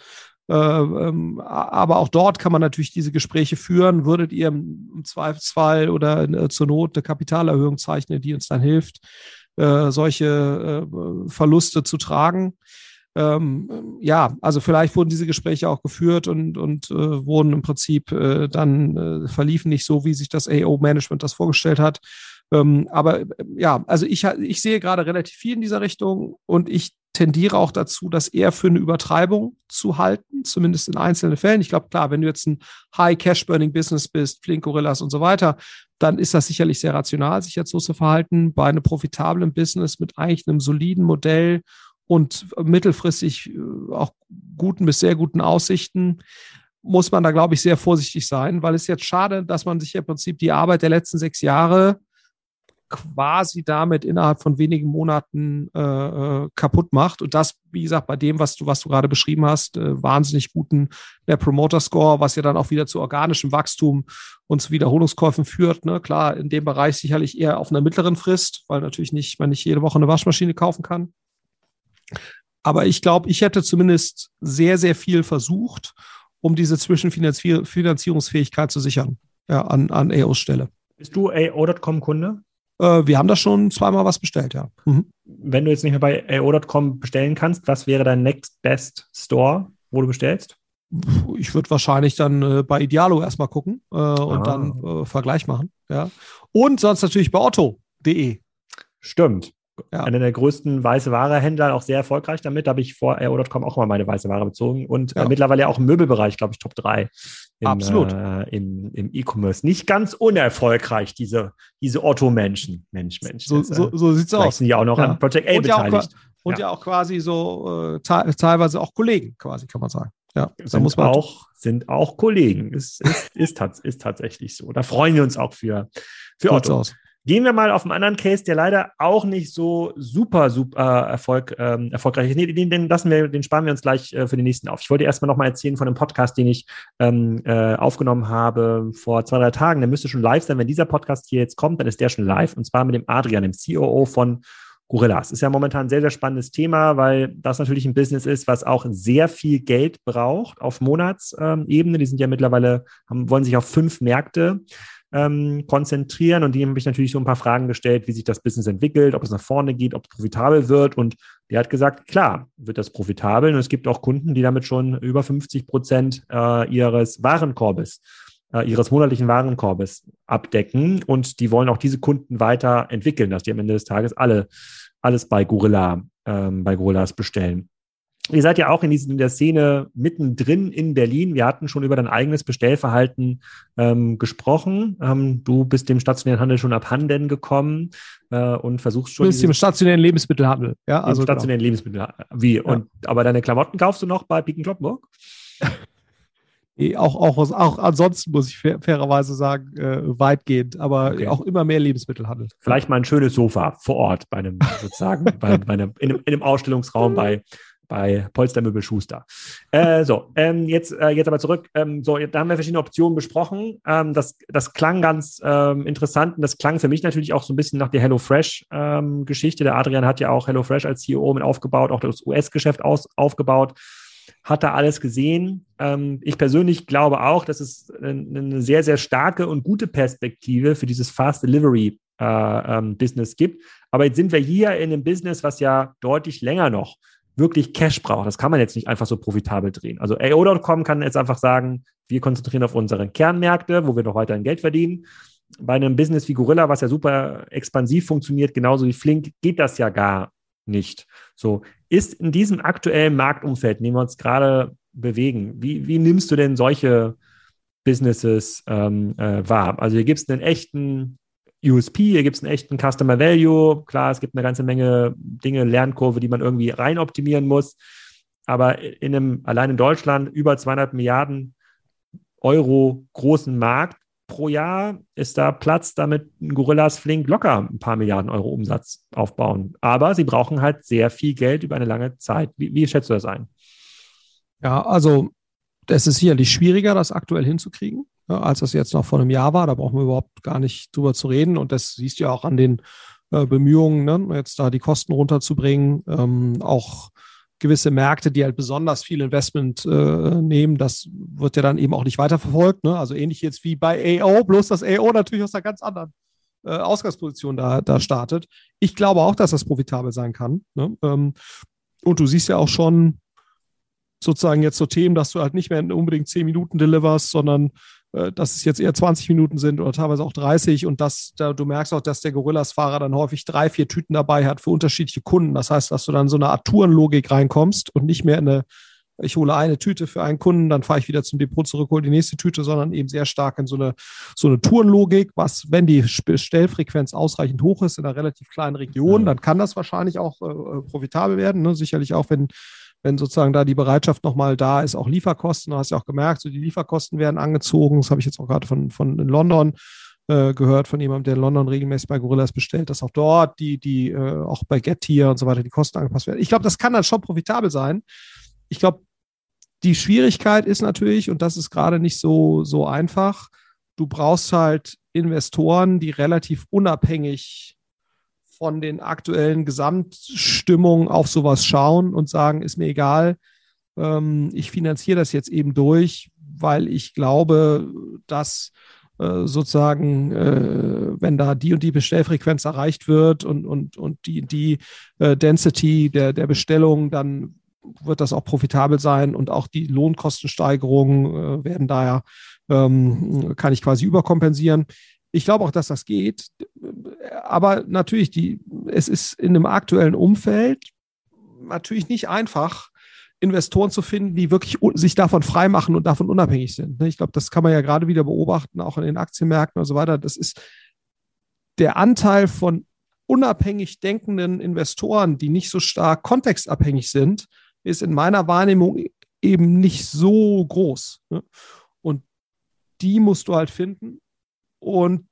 [0.48, 4.04] Äh, ähm, aber auch dort kann man natürlich diese Gespräche führen.
[4.04, 9.00] Würdet ihr im Zweifelsfall oder äh, zur Not eine Kapitalerhöhung zeichnen, die uns dann hilft,
[9.56, 10.86] äh, solche
[11.28, 12.54] Verluste zu tragen?
[13.14, 18.10] Ähm, ja, also vielleicht wurden diese Gespräche auch geführt und, und äh, wurden im Prinzip
[18.10, 22.00] äh, dann äh, verliefen nicht so, wie sich das AO-Management das vorgestellt hat.
[22.52, 23.24] Ähm, aber
[23.56, 27.72] ja, also ich, ich sehe gerade relativ viel in dieser Richtung und ich tendiere auch
[27.72, 31.60] dazu, das eher für eine Übertreibung zu halten, zumindest in einzelnen Fällen.
[31.60, 32.58] Ich glaube, klar, wenn du jetzt ein
[32.96, 35.56] High-Cash-Burning-Business bist, Flink Gorillas und so weiter,
[35.98, 38.52] dann ist das sicherlich sehr rational, sich jetzt so zu verhalten.
[38.54, 41.62] Bei einem profitablen Business mit eigentlich einem soliden Modell
[42.06, 44.12] und mittelfristig äh, auch
[44.56, 46.18] guten bis sehr guten Aussichten,
[46.82, 49.94] muss man da, glaube ich, sehr vorsichtig sein, weil es jetzt schade, dass man sich
[49.94, 52.00] im Prinzip die Arbeit der letzten sechs Jahre
[52.92, 57.22] quasi damit innerhalb von wenigen Monaten äh, äh, kaputt macht.
[57.22, 60.52] Und das, wie gesagt, bei dem, was du, was du gerade beschrieben hast, äh, wahnsinnig
[60.52, 60.90] guten
[61.26, 64.04] der Promoter Score, was ja dann auch wieder zu organischem Wachstum
[64.46, 65.86] und zu Wiederholungskäufen führt.
[65.86, 66.00] Ne?
[66.00, 69.64] Klar, in dem Bereich sicherlich eher auf einer mittleren Frist, weil natürlich nicht, man nicht
[69.64, 71.14] jede Woche eine Waschmaschine kaufen kann.
[72.62, 75.94] Aber ich glaube, ich hätte zumindest sehr, sehr viel versucht,
[76.42, 79.16] um diese Zwischenfinanzierungsfähigkeit zu sichern
[79.48, 80.68] ja, an, an AOs Stelle.
[80.98, 82.42] Bist du AO.com-Kunde?
[82.82, 84.68] Äh, wir haben da schon zweimal was bestellt, ja.
[84.84, 85.06] Mhm.
[85.24, 89.68] Wenn du jetzt nicht mehr bei AO.com bestellen kannst, was wäre dein Next Best Store,
[89.92, 90.56] wo du bestellst?
[91.38, 94.42] Ich würde wahrscheinlich dann äh, bei Idealo erstmal gucken äh, und ah.
[94.42, 95.70] dann äh, Vergleich machen.
[95.88, 96.10] Ja.
[96.50, 98.40] Und sonst natürlich bei otto.de.
[99.00, 99.52] Stimmt.
[99.90, 100.04] Ja.
[100.04, 102.66] Einer der größten weiße Ware-Händler, auch sehr erfolgreich damit.
[102.66, 105.28] Da habe ich vor AO.com auch mal meine weiße Ware bezogen und äh, ja.
[105.28, 107.08] mittlerweile auch im Möbelbereich, glaube ich, Top 3
[107.62, 108.12] im, Absolut.
[108.12, 109.64] Äh, im, im E-Commerce.
[109.64, 112.86] Nicht ganz unerfolgreich, diese, diese Otto-Menschen.
[112.90, 113.46] Mensch, Mensch.
[113.46, 114.58] So, so, so sieht es aus.
[114.58, 115.04] sind ja auch noch ja.
[115.04, 115.92] an Project A und beteiligt.
[115.92, 116.70] Ja auch, und ja.
[116.70, 120.10] auch quasi so äh, teilweise auch Kollegen, quasi, kann man sagen.
[120.34, 122.72] Ja, sind, da muss man auch, sind auch Kollegen.
[122.72, 124.72] Ist, ist, ist, ist, ist tatsächlich so.
[124.72, 125.88] Da freuen wir uns auch für,
[126.40, 126.80] für Otto.
[126.80, 126.96] Aus.
[127.24, 131.54] Gehen wir mal auf einen anderen Case, der leider auch nicht so super, super Erfolg,
[131.56, 132.36] ähm, erfolgreich ist.
[132.36, 134.80] Nee, den, den, lassen wir, den sparen wir uns gleich äh, für den nächsten auf.
[134.80, 136.66] Ich wollte erstmal nochmal erzählen von einem Podcast, den ich
[136.98, 139.80] ähm, äh, aufgenommen habe vor zwei, drei Tagen.
[139.80, 140.58] Der müsste schon live sein.
[140.58, 142.56] Wenn dieser Podcast hier jetzt kommt, dann ist der schon live.
[142.56, 144.42] Und zwar mit dem Adrian, dem COO von
[144.88, 145.30] Gorillas.
[145.30, 148.64] Ist ja momentan ein sehr, sehr spannendes Thema, weil das natürlich ein Business ist, was
[148.64, 151.98] auch sehr viel Geld braucht auf Monatsebene.
[151.98, 154.60] Die sind ja mittlerweile, haben, wollen sich auf fünf Märkte
[155.12, 156.42] ähm, konzentrieren.
[156.42, 159.14] Und die habe ich natürlich so ein paar Fragen gestellt, wie sich das Business entwickelt,
[159.14, 160.96] ob es nach vorne geht, ob es profitabel wird.
[160.96, 161.16] Und
[161.50, 163.52] der hat gesagt, klar, wird das profitabel.
[163.52, 168.00] Und es gibt auch Kunden, die damit schon über 50 Prozent äh, ihres Warenkorbes
[168.52, 173.50] äh, ihres monatlichen Warenkorbes abdecken und die wollen auch diese Kunden weiter entwickeln, dass die
[173.50, 174.48] am Ende des Tages alle
[175.02, 177.68] alles bei Gorilla, ähm, bei Gorillas bestellen.
[178.32, 181.34] Ihr seid ja auch in, diesen, in der Szene mittendrin in Berlin.
[181.34, 183.42] Wir hatten schon über dein eigenes Bestellverhalten
[183.76, 184.96] ähm, gesprochen.
[185.02, 187.90] Ähm, du bist dem stationären Handel schon abhanden gekommen
[188.30, 189.24] äh, und versuchst schon.
[189.24, 191.02] Du bist dem stationären Lebensmittelhandel, ja?
[191.02, 191.66] Also stationären genau.
[191.66, 192.08] Lebensmittel.
[192.34, 192.56] Wie?
[192.56, 192.62] Ja.
[192.62, 195.06] Und, aber deine Klamotten kaufst du noch bei Piken Kloppenburg?
[196.96, 201.28] auch, auch, auch ansonsten muss ich fairerweise sagen, äh, weitgehend, aber okay.
[201.28, 202.48] auch immer mehr Lebensmittelhandel.
[202.58, 206.22] Vielleicht mal ein schönes Sofa vor Ort bei einem sozusagen, bei, bei einem, in, einem,
[206.24, 207.42] in einem Ausstellungsraum bei
[207.88, 209.26] bei Polstermöbel Schuster.
[209.70, 211.68] Äh, so, ähm, jetzt, äh, jetzt aber zurück.
[211.74, 213.80] Ähm, so, da haben wir verschiedene Optionen besprochen.
[213.86, 217.52] Ähm, das, das klang ganz ähm, interessant und das klang für mich natürlich auch so
[217.52, 219.64] ein bisschen nach der HelloFresh-Geschichte.
[219.64, 223.74] der Adrian hat ja auch HelloFresh als CEO mit aufgebaut, auch das US-Geschäft aufgebaut
[224.44, 225.66] hat da alles gesehen.
[225.78, 230.86] Ähm, ich persönlich glaube auch, dass es eine sehr, sehr starke und gute Perspektive für
[230.86, 233.62] dieses Fast Delivery äh, ähm, Business gibt.
[233.90, 236.96] Aber jetzt sind wir hier in einem Business, was ja deutlich länger noch
[237.36, 238.26] wirklich Cash braucht.
[238.26, 240.00] Das kann man jetzt nicht einfach so profitabel drehen.
[240.00, 244.44] Also AO.com kann jetzt einfach sagen, wir konzentrieren auf unsere Kernmärkte, wo wir noch weiterhin
[244.44, 245.06] Geld verdienen.
[245.58, 249.78] Bei einem Business wie Gorilla, was ja super expansiv funktioniert, genauso wie Flink, geht das
[249.78, 250.32] ja gar
[250.66, 251.06] nicht.
[251.34, 256.30] So, ist in diesem aktuellen Marktumfeld, in dem wir uns gerade bewegen, wie, wie nimmst
[256.30, 257.16] du denn solche
[257.84, 259.80] Businesses ähm, äh, wahr?
[259.80, 261.18] Also hier gibt es einen echten
[261.64, 263.84] USP, hier gibt es einen echten Customer Value.
[263.84, 267.76] Klar, es gibt eine ganze Menge Dinge, Lernkurve, die man irgendwie rein optimieren muss.
[268.46, 271.54] Aber in einem, allein in Deutschland, über 200 Milliarden
[272.40, 278.30] Euro großen Markt pro Jahr ist da Platz, damit Gorillas flink locker ein paar Milliarden
[278.30, 279.74] Euro Umsatz aufbauen.
[279.80, 282.50] Aber sie brauchen halt sehr viel Geld über eine lange Zeit.
[282.56, 283.48] Wie, wie schätzt du das ein?
[284.62, 285.30] Ja, also
[285.86, 289.52] es ist sicherlich schwieriger, das aktuell hinzukriegen, ja, als das jetzt noch vor einem Jahr
[289.52, 289.66] war.
[289.66, 291.56] Da brauchen wir überhaupt gar nicht drüber zu reden.
[291.56, 292.82] Und das siehst du ja auch an den
[293.30, 297.10] äh, Bemühungen, ne, jetzt da die Kosten runterzubringen, ähm, auch
[297.62, 302.04] gewisse Märkte, die halt besonders viel Investment äh, nehmen, das wird ja dann eben auch
[302.04, 302.84] nicht weiterverfolgt.
[302.84, 302.98] Ne?
[302.98, 306.12] Also ähnlich jetzt wie bei AO, bloß dass AO natürlich aus einer ganz anderen
[306.64, 308.46] äh, Ausgangsposition da, da startet.
[308.80, 310.64] Ich glaube auch, dass das profitabel sein kann.
[310.74, 310.96] Ne?
[311.02, 311.34] Ähm,
[312.04, 313.20] und du siehst ja auch schon
[314.22, 317.70] sozusagen jetzt so Themen, dass du halt nicht mehr unbedingt zehn Minuten deliverst, sondern
[318.12, 321.64] dass es jetzt eher 20 Minuten sind oder teilweise auch 30 und dass da, du
[321.64, 325.54] merkst auch, dass der Gorillas-Fahrer dann häufig drei, vier Tüten dabei hat für unterschiedliche Kunden.
[325.54, 328.64] Das heißt, dass du dann so eine Art Tourenlogik reinkommst und nicht mehr in eine,
[329.22, 332.02] ich hole eine Tüte für einen Kunden, dann fahre ich wieder zum Depot zurück, hole
[332.02, 333.94] die nächste Tüte, sondern eben sehr stark in so eine,
[334.36, 339.24] so eine Tourenlogik, was, wenn die Stellfrequenz ausreichend hoch ist in einer relativ kleinen Region,
[339.24, 341.62] dann kann das wahrscheinlich auch äh, äh profitabel werden.
[341.62, 341.74] Ne?
[341.74, 342.48] Sicherlich auch, wenn
[343.02, 346.40] wenn sozusagen da die Bereitschaft nochmal da ist, auch Lieferkosten, du hast ja auch gemerkt,
[346.40, 349.74] so die Lieferkosten werden angezogen, das habe ich jetzt auch gerade von, von London
[350.28, 353.78] äh, gehört, von jemandem, der in London regelmäßig bei Gorillas bestellt, dass auch dort die,
[353.78, 356.40] die äh, auch bei Getir und so weiter die Kosten angepasst werden.
[356.40, 358.02] Ich glaube, das kann dann schon profitabel sein.
[358.68, 359.00] Ich glaube,
[359.82, 363.48] die Schwierigkeit ist natürlich, und das ist gerade nicht so, so einfach,
[363.96, 367.76] du brauchst halt Investoren, die relativ unabhängig
[368.62, 373.36] von den aktuellen Gesamtstimmungen auf sowas schauen und sagen, ist mir egal,
[373.96, 377.92] ähm, ich finanziere das jetzt eben durch, weil ich glaube,
[378.28, 378.70] dass
[379.18, 384.42] äh, sozusagen, äh, wenn da die und die Bestellfrequenz erreicht wird und, und, und die,
[384.42, 384.78] die
[385.18, 387.56] äh, Density der, der Bestellung, dann
[388.04, 392.22] wird das auch profitabel sein und auch die Lohnkostensteigerungen werden daher,
[392.70, 394.86] ähm, kann ich quasi überkompensieren.
[395.32, 396.48] Ich glaube auch, dass das geht.
[397.42, 400.84] Aber natürlich, die, es ist in einem aktuellen Umfeld
[401.62, 402.92] natürlich nicht einfach,
[403.42, 407.00] Investoren zu finden, die wirklich sich davon freimachen und davon unabhängig sind.
[407.00, 407.08] Ne?
[407.08, 409.96] Ich glaube, das kann man ja gerade wieder beobachten, auch in den Aktienmärkten und so
[409.96, 410.16] weiter.
[410.16, 410.62] Das ist
[411.78, 412.86] der Anteil von
[413.26, 417.48] unabhängig denkenden Investoren, die nicht so stark kontextabhängig sind,
[417.82, 419.04] ist in meiner Wahrnehmung
[419.42, 421.22] eben nicht so groß.
[421.30, 421.42] Ne?
[422.00, 422.22] Und
[423.00, 424.20] die musst du halt finden.
[424.82, 425.28] Und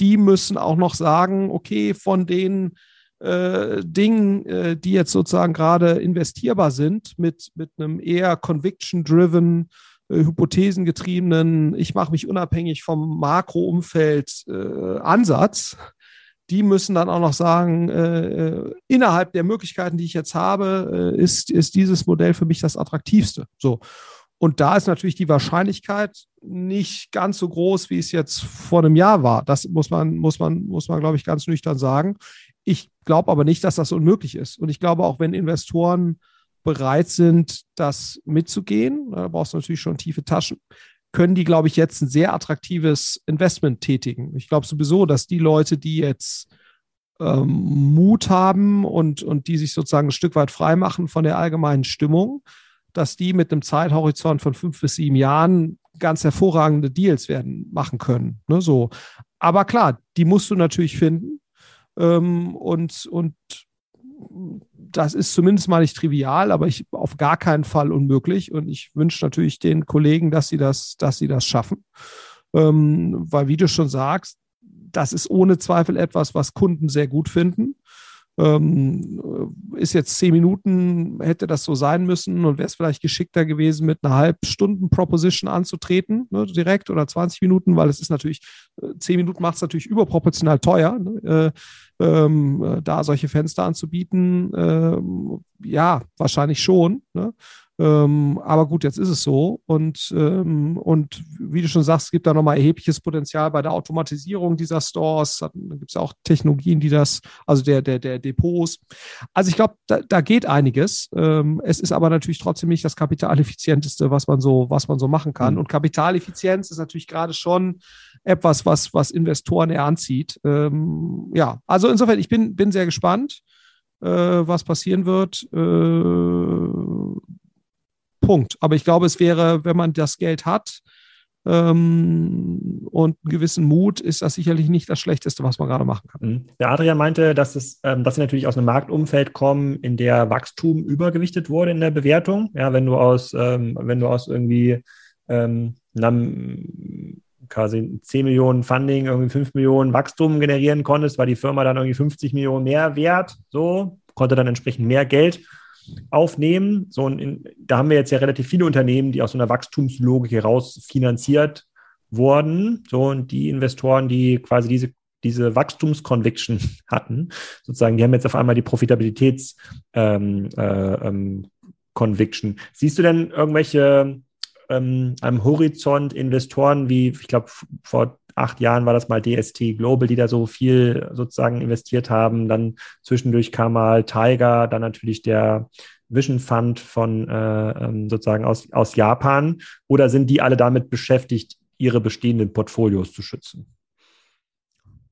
[0.00, 2.72] die müssen auch noch sagen, okay, von den
[3.18, 9.70] äh, Dingen, äh, die jetzt sozusagen gerade investierbar sind, mit, mit einem eher conviction-driven,
[10.08, 15.76] äh, hypothesengetriebenen, ich mache mich unabhängig vom Makroumfeld äh, Ansatz,
[16.50, 21.14] die müssen dann auch noch sagen, äh, äh, innerhalb der Möglichkeiten, die ich jetzt habe,
[21.16, 23.46] äh, ist, ist dieses Modell für mich das attraktivste.
[23.58, 23.80] So.
[24.42, 28.96] Und da ist natürlich die Wahrscheinlichkeit nicht ganz so groß, wie es jetzt vor einem
[28.96, 29.44] Jahr war.
[29.44, 32.16] Das muss man, muss man, muss man, glaube ich, ganz nüchtern sagen.
[32.64, 34.58] Ich glaube aber nicht, dass das unmöglich ist.
[34.58, 36.18] Und ich glaube auch, wenn Investoren
[36.64, 40.60] bereit sind, das mitzugehen, da brauchst du natürlich schon tiefe Taschen,
[41.12, 44.34] können die, glaube ich, jetzt ein sehr attraktives Investment tätigen.
[44.36, 46.48] Ich glaube sowieso, dass die Leute, die jetzt
[47.20, 47.46] ähm,
[47.94, 51.84] Mut haben und, und die sich sozusagen ein Stück weit frei machen von der allgemeinen
[51.84, 52.42] Stimmung,
[52.92, 57.98] dass die mit einem Zeithorizont von fünf bis sieben Jahren ganz hervorragende Deals werden machen
[57.98, 58.40] können.
[58.48, 58.90] Ne, so.
[59.38, 61.40] Aber klar, die musst du natürlich finden.
[61.98, 63.34] Ähm, und, und
[64.74, 68.52] das ist zumindest mal nicht trivial, aber ich auf gar keinen Fall unmöglich.
[68.52, 71.84] Und ich wünsche natürlich den Kollegen, dass sie das, dass sie das schaffen.
[72.54, 77.28] Ähm, weil, wie du schon sagst, das ist ohne Zweifel etwas, was Kunden sehr gut
[77.28, 77.76] finden.
[78.38, 83.44] Ähm, ist jetzt zehn Minuten, hätte das so sein müssen und wäre es vielleicht geschickter
[83.44, 88.40] gewesen, mit einer halbstunden Proposition anzutreten, ne, direkt oder 20 Minuten, weil es ist natürlich,
[88.80, 91.52] äh, zehn Minuten macht es natürlich überproportional teuer, ne,
[92.00, 94.50] äh, ähm, da solche Fenster anzubieten.
[94.56, 97.02] Ähm, ja, wahrscheinlich schon.
[97.12, 97.34] Ne?
[97.82, 99.60] Ähm, aber gut, jetzt ist es so.
[99.66, 103.72] Und, ähm, und wie du schon sagst, es gibt da nochmal erhebliches Potenzial bei der
[103.72, 105.38] Automatisierung dieser Stores.
[105.38, 108.78] Da gibt es auch Technologien, die das, also der, der, der Depots.
[109.34, 111.08] Also ich glaube, da, da geht einiges.
[111.16, 115.08] Ähm, es ist aber natürlich trotzdem nicht das kapitaleffizienteste, was man so, was man so
[115.08, 115.54] machen kann.
[115.54, 115.60] Mhm.
[115.60, 117.80] Und Kapitaleffizienz ist natürlich gerade schon
[118.22, 120.38] etwas, was, was Investoren eher anzieht.
[120.44, 123.42] Ähm, ja, also insofern, ich bin, bin sehr gespannt,
[124.02, 124.06] äh,
[124.46, 125.48] was passieren wird.
[125.52, 125.56] Äh,
[128.22, 128.56] Punkt.
[128.60, 130.80] Aber ich glaube, es wäre, wenn man das Geld hat
[131.44, 136.08] ähm, und einen gewissen Mut, ist das sicherlich nicht das Schlechteste, was man gerade machen
[136.08, 136.20] kann.
[136.28, 136.46] Mhm.
[136.58, 140.30] Der Adrian meinte, dass, es, ähm, dass sie natürlich aus einem Marktumfeld kommen, in der
[140.30, 142.50] Wachstum übergewichtet wurde in der Bewertung.
[142.54, 144.82] Ja, wenn du aus, ähm, wenn du aus irgendwie
[145.28, 151.64] ähm, einem, quasi 10 Millionen Funding, irgendwie 5 Millionen Wachstum generieren konntest, war die Firma
[151.64, 155.40] dann irgendwie 50 Millionen mehr wert, so, konnte dann entsprechend mehr Geld
[156.10, 156.86] aufnehmen.
[156.90, 160.32] So, in, da haben wir jetzt ja relativ viele Unternehmen, die aus so einer Wachstumslogik
[160.32, 161.66] heraus finanziert
[162.10, 162.84] wurden.
[162.90, 164.92] So, und die Investoren, die quasi diese,
[165.24, 167.30] diese Wachstumsconviction hatten,
[167.64, 169.56] sozusagen, die haben jetzt auf einmal die Profitabilitäts
[169.94, 171.46] ähm, äh, ähm,
[171.94, 172.58] Conviction.
[172.72, 174.20] Siehst du denn irgendwelche
[174.68, 177.50] ähm, am Horizont Investoren wie, ich glaube,
[177.82, 182.48] vor acht Jahren war das mal DST Global, die da so viel sozusagen investiert haben.
[182.48, 185.68] Dann zwischendurch kam mal Tiger, dann natürlich der
[186.08, 189.60] Vision Fund von äh, ähm, sozusagen aus, aus Japan.
[189.88, 193.66] Oder sind die alle damit beschäftigt, ihre bestehenden Portfolios zu schützen?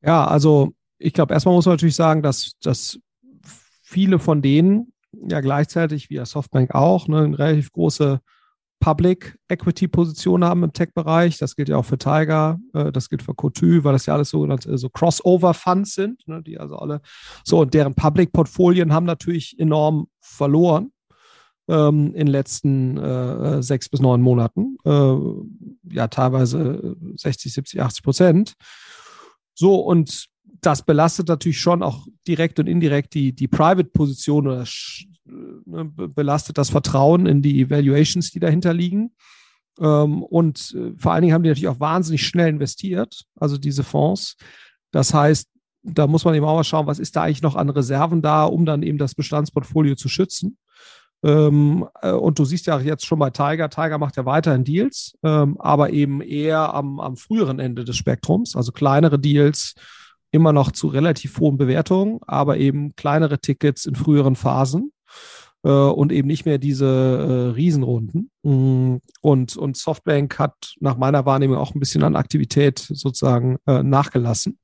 [0.02, 2.98] Ja, also ich glaube, erstmal muss man natürlich sagen, dass, dass
[3.83, 8.20] viele von denen ja gleichzeitig, wie ja Softbank auch, ne, eine relativ große
[8.80, 11.38] Public Equity Position haben im Tech-Bereich.
[11.38, 14.30] Das gilt ja auch für Tiger, äh, das gilt für Cotu, weil das ja alles
[14.30, 17.00] sogenannte so Crossover Funds sind, ne, die also alle
[17.44, 20.92] so und deren Public Portfolien haben natürlich enorm verloren
[21.68, 24.78] ähm, in den letzten äh, sechs bis neun Monaten.
[24.84, 28.54] Äh, ja, teilweise 60, 70, 80 Prozent.
[29.54, 30.26] So und
[30.62, 34.64] das belastet natürlich schon auch direkt und indirekt die, die Private-Position oder
[35.66, 39.12] belastet das Vertrauen in die Evaluations, die dahinter liegen.
[39.80, 43.82] Ähm, und äh, vor allen Dingen haben die natürlich auch wahnsinnig schnell investiert, also diese
[43.82, 44.36] Fonds.
[44.90, 45.48] Das heißt,
[45.82, 48.44] da muss man eben auch mal schauen, was ist da eigentlich noch an Reserven da,
[48.44, 50.58] um dann eben das Bestandsportfolio zu schützen.
[51.22, 55.16] Ähm, äh, und du siehst ja jetzt schon bei Tiger, Tiger macht ja weiterhin Deals,
[55.22, 59.74] ähm, aber eben eher am, am früheren Ende des Spektrums, also kleinere Deals,
[60.32, 64.92] immer noch zu relativ hohen Bewertungen, aber eben kleinere Tickets in früheren Phasen
[65.62, 68.31] äh, und eben nicht mehr diese äh, Riesenrunden.
[68.42, 73.83] Mm, und, und Softbank hat nach meiner Wahrnehmung auch ein bisschen an Aktivität sozusagen äh,
[73.83, 74.59] nachgelassen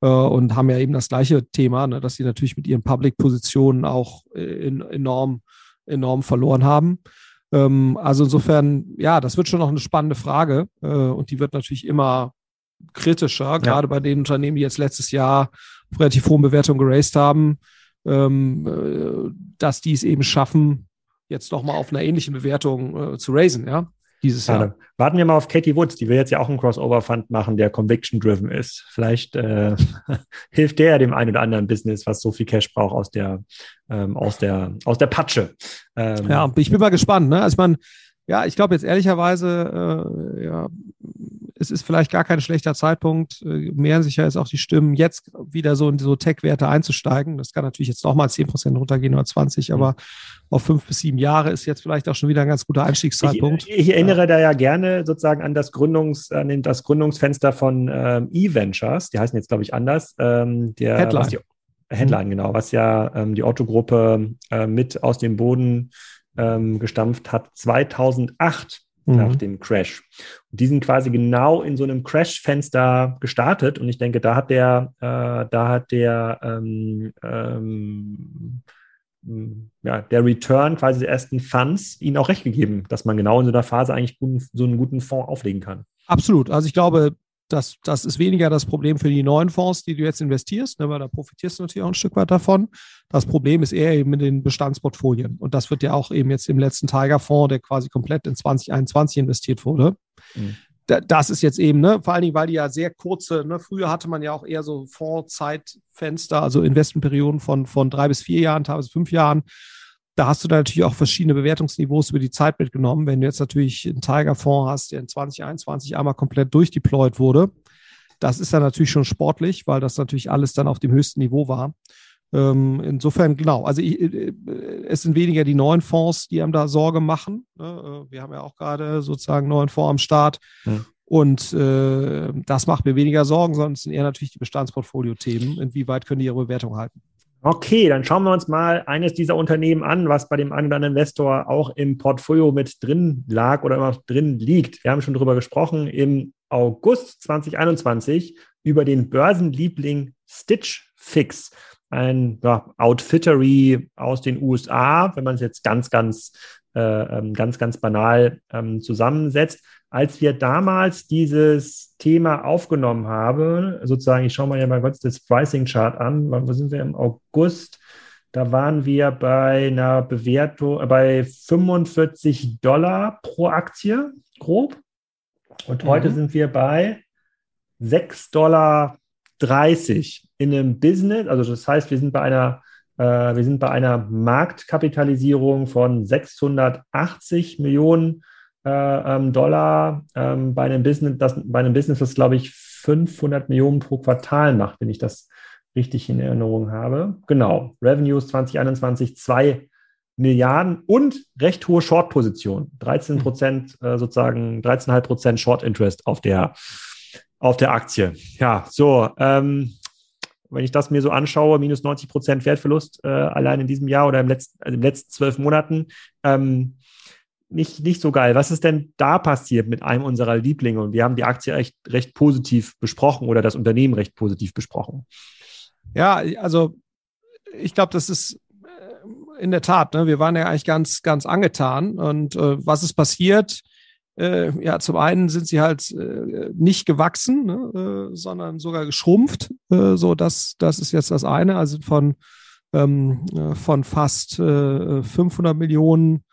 [0.00, 3.84] äh, und haben ja eben das gleiche Thema, ne, dass sie natürlich mit ihren Public-Positionen
[3.84, 5.42] auch äh, in, enorm
[5.84, 7.00] enorm verloren haben.
[7.52, 11.84] Ähm, also insofern, ja, das wird schon noch eine spannende Frage und die wird natürlich
[11.88, 12.34] immer
[12.92, 13.58] kritischer, ja.
[13.58, 15.50] gerade bei den Unternehmen, die jetzt letztes Jahr
[15.98, 17.58] relativ hohen Bewertungen geraced haben,
[18.04, 20.88] dass die es eben schaffen,
[21.28, 24.66] jetzt noch mal auf einer ähnlichen Bewertung äh, zu raisen, ja dieses Jahr.
[24.66, 27.56] Ja, warten wir mal auf Katie Woods, die will jetzt ja auch einen Crossover-Fund machen,
[27.56, 28.84] der Conviction-driven ist.
[28.90, 29.74] Vielleicht äh,
[30.50, 33.42] hilft der dem einen oder anderen Business, was so viel Cash braucht aus der,
[33.90, 35.54] ähm, aus der, aus der Patsche.
[35.96, 37.28] Ähm, ja, ich bin mal gespannt.
[37.28, 37.42] Ne?
[37.42, 37.76] Also man,
[38.26, 40.68] ja, ich glaube jetzt ehrlicherweise, äh, ja,
[41.58, 44.94] es ist vielleicht gar kein schlechter Zeitpunkt, äh, mehren sich ja jetzt auch die Stimmen,
[44.94, 47.38] jetzt wieder so in so Tech-Werte einzusteigen.
[47.38, 49.74] Das kann natürlich jetzt nochmal 10% runtergehen oder 20, mhm.
[49.74, 49.96] aber
[50.50, 53.66] auf fünf bis sieben Jahre ist jetzt vielleicht auch schon wieder ein ganz guter Einstiegszeitpunkt.
[53.68, 54.26] Ich, ich erinnere ja.
[54.26, 59.10] da ja gerne sozusagen an das Gründungs, an das Gründungsfenster von ähm, E-Ventures.
[59.10, 60.14] Die heißen jetzt, glaube ich, anders.
[60.18, 61.28] Ähm, der, Headline.
[61.28, 61.38] Die,
[61.90, 65.90] Headline, genau, was ja ähm, die Otto-Gruppe äh, mit aus dem Boden
[66.36, 69.16] ähm, gestampft hat, 2008 mhm.
[69.16, 70.02] nach dem Crash.
[70.50, 74.50] Und die sind quasi genau in so einem Crash-Fenster gestartet und ich denke, da hat
[74.50, 78.62] der, äh, da hat der, ähm, ähm,
[79.82, 83.46] ja, der Return quasi der ersten Funds ihnen auch recht gegeben, dass man genau in
[83.46, 85.84] so einer Phase eigentlich guten, so einen guten Fonds auflegen kann.
[86.06, 86.50] Absolut.
[86.50, 87.14] Also ich glaube,
[87.52, 90.88] das, das ist weniger das Problem für die neuen Fonds, die du jetzt investierst, ne,
[90.88, 92.68] weil da profitierst du natürlich auch ein Stück weit davon.
[93.08, 95.36] Das Problem ist eher eben mit den Bestandsportfolien.
[95.38, 99.18] Und das wird ja auch eben jetzt im letzten Tiger-Fonds, der quasi komplett in 2021
[99.18, 99.96] investiert wurde.
[100.34, 100.56] Mhm.
[100.86, 103.90] Das ist jetzt eben, ne, vor allen Dingen, weil die ja sehr kurze, ne, früher
[103.90, 108.64] hatte man ja auch eher so Fondszeitfenster, also Investmentperioden von, von drei bis vier Jahren,
[108.64, 109.44] teilweise fünf Jahren
[110.14, 113.06] da hast du da natürlich auch verschiedene Bewertungsniveaus über die Zeit mitgenommen.
[113.06, 117.50] Wenn du jetzt natürlich einen Tiger-Fonds hast, der in 2021 einmal komplett durchdeployed wurde,
[118.20, 121.48] das ist dann natürlich schon sportlich, weil das natürlich alles dann auf dem höchsten Niveau
[121.48, 121.74] war.
[122.34, 124.32] Ähm, insofern, genau, also ich, äh,
[124.86, 127.46] es sind weniger die neuen Fonds, die einem da Sorge machen.
[127.56, 128.06] Ne?
[128.08, 130.38] Äh, wir haben ja auch gerade sozusagen neuen Fonds am Start.
[130.64, 130.84] Hm.
[131.04, 135.60] Und äh, das macht mir weniger Sorgen, sondern es sind eher natürlich die Bestandsportfolio-Themen.
[135.60, 137.02] Inwieweit können die ihre Bewertung halten?
[137.44, 140.76] Okay, dann schauen wir uns mal eines dieser Unternehmen an, was bei dem einen oder
[140.76, 144.84] anderen Investor auch im Portfolio mit drin lag oder immer drin liegt.
[144.84, 145.88] Wir haben schon darüber gesprochen.
[145.88, 151.50] Im August 2021 über den Börsenliebling Stitch Fix,
[151.90, 156.30] ein ja, Outfittery aus den USA, wenn man es jetzt ganz, ganz,
[156.76, 164.24] äh, ähm, ganz, ganz banal ähm, zusammensetzt als wir damals dieses Thema aufgenommen haben, sozusagen,
[164.24, 167.78] ich schaue mal ja mal kurz das Pricing Chart an, wo sind wir im August?
[168.32, 174.78] Da waren wir bei einer Bewertung äh, bei 45 Dollar pro Aktie, grob.
[175.66, 176.14] Und heute mhm.
[176.14, 177.02] sind wir bei
[177.82, 178.96] 6,30 Dollar
[180.38, 181.28] in einem Business.
[181.28, 182.62] Also das heißt, wir sind bei einer,
[182.96, 188.24] äh, wir sind bei einer Marktkapitalisierung von 680 Millionen
[188.64, 193.98] Dollar ähm, bei einem Business, das, bei einem Business, das glaube ich 500 Millionen pro
[193.98, 195.28] Quartal macht, wenn ich das
[195.74, 197.16] richtig in Erinnerung habe.
[197.26, 199.68] Genau, Revenues 2021 2
[200.16, 206.54] Milliarden und recht hohe Short-Position, 13 Prozent äh, sozusagen 13,5 Prozent Short Interest auf der
[207.38, 208.12] auf der Aktie.
[208.38, 209.08] Ja, so.
[209.18, 209.74] Ähm,
[210.48, 214.06] wenn ich das mir so anschaue, minus 90 Prozent Wertverlust äh, allein in diesem Jahr
[214.06, 215.86] oder im letzten, also in den letzten zwölf Monaten,
[216.22, 216.76] ähm,
[217.52, 218.34] nicht, nicht so geil.
[218.34, 220.80] Was ist denn da passiert mit einem unserer Lieblinge?
[220.80, 225.06] Und wir haben die Aktie echt recht positiv besprochen oder das Unternehmen recht positiv besprochen.
[225.94, 226.76] Ja, also
[227.58, 231.26] ich glaube, das ist äh, in der Tat, ne, wir waren ja eigentlich ganz, ganz
[231.26, 231.98] angetan.
[231.98, 233.60] Und äh, was ist passiert?
[234.16, 239.50] Äh, ja, zum einen sind sie halt äh, nicht gewachsen, ne, äh, sondern sogar geschrumpft.
[239.70, 241.56] Äh, so, das, das ist jetzt das eine.
[241.56, 242.14] Also von,
[242.72, 246.24] ähm, von fast 500 Millionen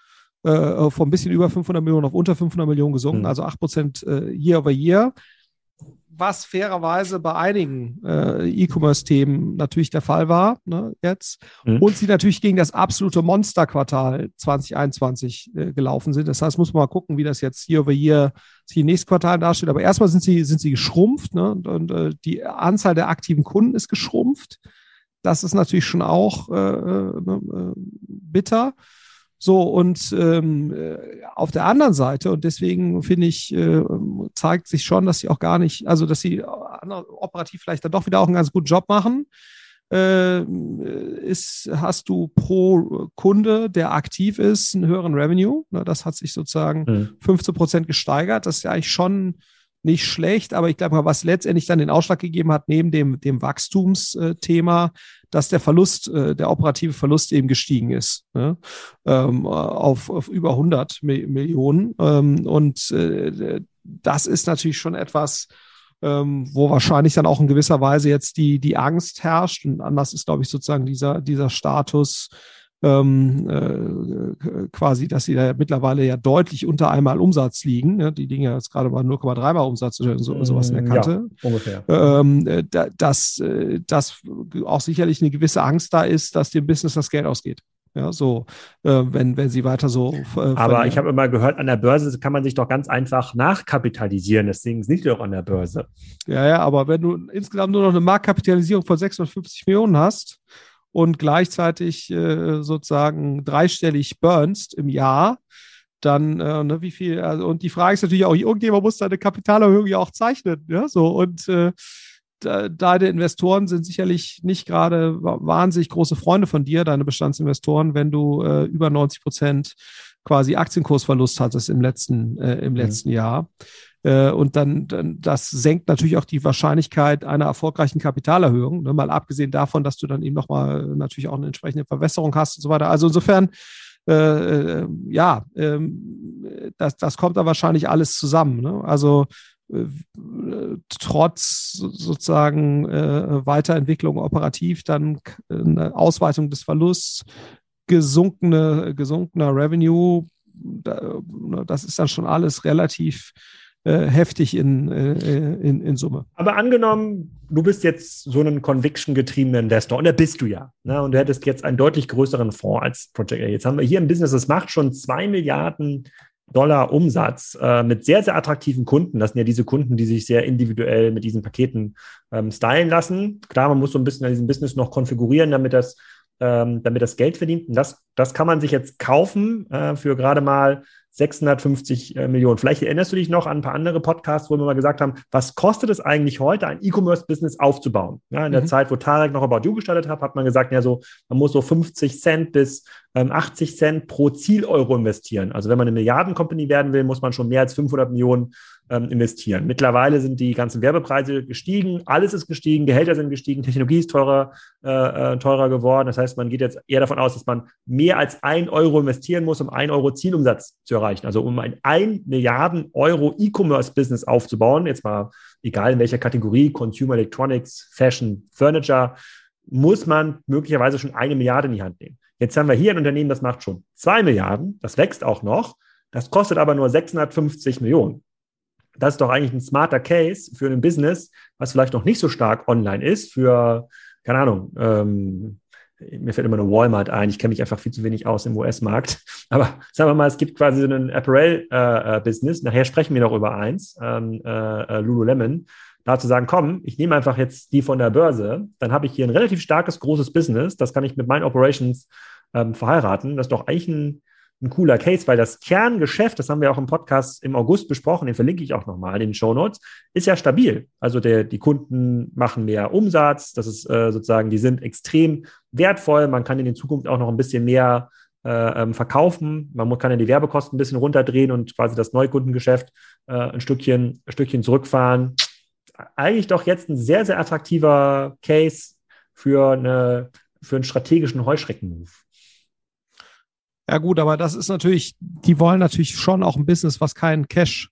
[0.43, 3.25] äh, von ein bisschen über 500 Millionen auf unter 500 Millionen gesunken, mhm.
[3.25, 5.13] also 8 Prozent äh, year over year.
[6.19, 11.81] was fairerweise bei einigen äh, E-Commerce-Themen natürlich der Fall war ne, jetzt mhm.
[11.81, 16.27] und sie natürlich gegen das absolute Monsterquartal 2021 äh, gelaufen sind.
[16.27, 18.33] Das heißt, muss man mal gucken, wie das jetzt hier over year
[18.65, 19.69] sich im nächsten Quartal darstellt.
[19.69, 23.43] Aber erstmal sind sie, sind sie geschrumpft ne, und, und äh, die Anzahl der aktiven
[23.43, 24.59] Kunden ist geschrumpft.
[25.21, 28.73] Das ist natürlich schon auch äh, äh, äh bitter.
[29.41, 30.97] So, und ähm, äh,
[31.33, 33.83] auf der anderen Seite, und deswegen finde ich, äh,
[34.35, 38.05] zeigt sich schon, dass sie auch gar nicht, also dass sie operativ vielleicht dann doch
[38.05, 39.27] wieder auch einen ganz guten Job machen.
[39.91, 45.63] Äh, ist, hast du pro Kunde, der aktiv ist, einen höheren Revenue.
[45.71, 47.09] Das hat sich sozusagen mhm.
[47.21, 48.45] 15 Prozent gesteigert.
[48.45, 49.35] Das ist ja eigentlich schon
[49.83, 53.41] nicht schlecht, aber ich glaube, was letztendlich dann den Ausschlag gegeben hat, neben dem, dem
[53.41, 54.91] Wachstumsthema,
[55.29, 58.57] dass der Verlust, äh, der operative Verlust eben gestiegen ist ne?
[59.05, 61.95] ähm, auf, auf über 100 Millionen.
[61.99, 65.47] Ähm, und äh, das ist natürlich schon etwas,
[66.01, 69.65] ähm, wo wahrscheinlich dann auch in gewisser Weise jetzt die, die Angst herrscht.
[69.65, 72.29] Und anders ist, glaube ich, sozusagen dieser, dieser Status
[72.81, 77.97] ähm, äh, quasi, dass sie da mittlerweile ja deutlich unter einmal Umsatz liegen.
[77.97, 78.11] Ne?
[78.11, 81.11] Die Dinge jetzt gerade mal 0,3 mal Umsatz oder so, sowas in der mm, Kante.
[81.41, 81.83] Ja, ungefähr.
[81.87, 82.63] Ähm, äh,
[82.97, 84.21] dass, äh, dass
[84.65, 87.61] auch sicherlich eine gewisse Angst da ist, dass dem Business das Geld ausgeht.
[87.95, 88.45] Ja, so,
[88.83, 90.13] äh, wenn, wenn sie weiter so.
[90.13, 93.33] Äh, aber ich habe immer gehört, an der Börse kann man sich doch ganz einfach
[93.33, 94.45] nachkapitalisieren.
[94.45, 95.87] Deswegen ist nicht doch an der Börse.
[96.27, 100.39] Ja, ja, aber wenn du insgesamt nur noch eine Marktkapitalisierung von 650 Millionen hast,
[100.91, 105.39] und gleichzeitig äh, sozusagen dreistellig burnst im Jahr,
[106.01, 109.17] dann, äh, ne, wie viel, also, und die Frage ist natürlich auch, irgendjemand muss deine
[109.17, 111.71] Kapitalerhöhung ja auch zeichnen, ja, so, und äh,
[112.41, 118.41] deine Investoren sind sicherlich nicht gerade wahnsinnig große Freunde von dir, deine Bestandsinvestoren, wenn du
[118.43, 119.73] äh, über 90 Prozent
[120.23, 122.77] quasi Aktienkursverlust hattest im letzten, äh, im mhm.
[122.77, 123.49] letzten Jahr.
[124.03, 129.09] Äh, und dann, dann, das senkt natürlich auch die Wahrscheinlichkeit einer erfolgreichen Kapitalerhöhung, ne, mal
[129.09, 132.69] abgesehen davon, dass du dann eben nochmal natürlich auch eine entsprechende Verwässerung hast und so
[132.69, 132.89] weiter.
[132.89, 133.49] Also insofern,
[134.07, 135.79] äh, äh, ja, äh,
[136.77, 138.61] das, das kommt da wahrscheinlich alles zusammen.
[138.61, 138.81] Ne?
[138.85, 139.25] Also
[139.71, 139.85] äh,
[140.87, 145.19] trotz sozusagen Weiterentwicklung operativ dann
[145.49, 147.23] eine Ausweitung des Verlusts,
[147.87, 153.31] gesunkene, gesunkener Revenue, das ist dann schon alles relativ
[153.85, 156.25] äh, heftig in, äh, in, in Summe.
[156.35, 160.71] Aber angenommen, du bist jetzt so ein Conviction-getriebener Investor und da bist du ja.
[160.83, 161.01] Ne?
[161.01, 163.47] Und du hättest jetzt einen deutlich größeren Fonds als Project A.
[163.47, 166.05] Jetzt haben wir hier ein Business, das macht schon zwei Milliarden
[166.51, 169.19] Dollar Umsatz äh, mit sehr, sehr attraktiven Kunden.
[169.19, 171.95] Das sind ja diese Kunden, die sich sehr individuell mit diesen Paketen
[172.31, 173.41] ähm, stylen lassen.
[173.49, 175.95] Klar, man muss so ein bisschen an diesem Business noch konfigurieren, damit das,
[176.39, 177.69] ähm, damit das Geld verdient.
[177.69, 182.57] Und das, das kann man sich jetzt kaufen äh, für gerade mal 650 äh, Millionen.
[182.57, 185.15] Vielleicht erinnerst du dich noch an ein paar andere Podcasts, wo wir mal gesagt haben,
[185.31, 188.21] was kostet es eigentlich heute, ein E-Commerce-Business aufzubauen?
[188.29, 188.67] Ja, in der mhm.
[188.67, 191.51] Zeit, wo Tarek noch About You gestartet hat, hat man gesagt, ja, so, man muss
[191.51, 192.85] so 50 Cent bis
[193.15, 195.51] ähm, 80 Cent pro Ziel-Euro investieren.
[195.51, 198.53] Also wenn man eine Milliarden-Company werden will, muss man schon mehr als 500 Millionen
[198.89, 199.67] ähm, investieren.
[199.67, 204.53] Mittlerweile sind die ganzen Werbepreise gestiegen, alles ist gestiegen, Gehälter sind gestiegen, Technologie ist teurer,
[204.83, 206.07] äh, äh, teurer geworden.
[206.07, 209.45] Das heißt, man geht jetzt eher davon aus, dass man mehr als ein Euro investieren
[209.45, 211.25] muss, um ein Euro Zielumsatz zu erreichen.
[211.25, 215.29] Also um ein 1 Milliarden Euro E-Commerce-Business aufzubauen, jetzt mal
[215.61, 219.15] egal in welcher Kategorie, Consumer Electronics, Fashion, Furniture,
[219.65, 222.17] muss man möglicherweise schon eine Milliarde in die Hand nehmen.
[222.39, 225.75] Jetzt haben wir hier ein Unternehmen, das macht schon zwei Milliarden, das wächst auch noch,
[226.11, 228.23] das kostet aber nur 650 Millionen
[228.99, 232.29] das ist doch eigentlich ein smarter Case für ein Business, was vielleicht noch nicht so
[232.29, 233.87] stark online ist, für,
[234.23, 235.59] keine Ahnung, ähm,
[235.99, 238.55] mir fällt immer nur Walmart ein, ich kenne mich einfach viel zu wenig aus im
[238.55, 239.21] US-Markt.
[239.49, 243.21] Aber sagen wir mal, es gibt quasi so ein Apparel-Business, äh, äh nachher sprechen wir
[243.21, 245.65] noch über eins, ähm, äh, äh, Lululemon,
[246.05, 249.11] da zu sagen, komm, ich nehme einfach jetzt die von der Börse, dann habe ich
[249.11, 252.07] hier ein relativ starkes, großes Business, das kann ich mit meinen Operations
[252.53, 253.35] ähm, verheiraten.
[253.35, 254.21] Das ist doch eigentlich ein,
[254.61, 258.25] ein cooler Case, weil das Kerngeschäft, das haben wir auch im Podcast im August besprochen,
[258.25, 259.79] den verlinke ich auch nochmal in den Show Notes,
[260.13, 260.87] ist ja stabil.
[260.99, 266.27] Also der, die Kunden machen mehr Umsatz, das ist äh, sozusagen, die sind extrem wertvoll,
[266.27, 268.09] man kann in der Zukunft auch noch ein bisschen mehr
[268.43, 272.91] äh, ähm, verkaufen, man kann ja die Werbekosten ein bisschen runterdrehen und quasi das Neukundengeschäft
[273.27, 275.35] äh, ein Stückchen, ein Stückchen zurückfahren.
[276.15, 278.95] Eigentlich doch jetzt ein sehr, sehr attraktiver Case
[279.33, 280.29] für, eine,
[280.61, 282.09] für einen strategischen Heuschrecken-Move.
[283.89, 287.47] Ja, gut, aber das ist natürlich, die wollen natürlich schon auch ein Business, was keinen
[287.47, 287.89] Cash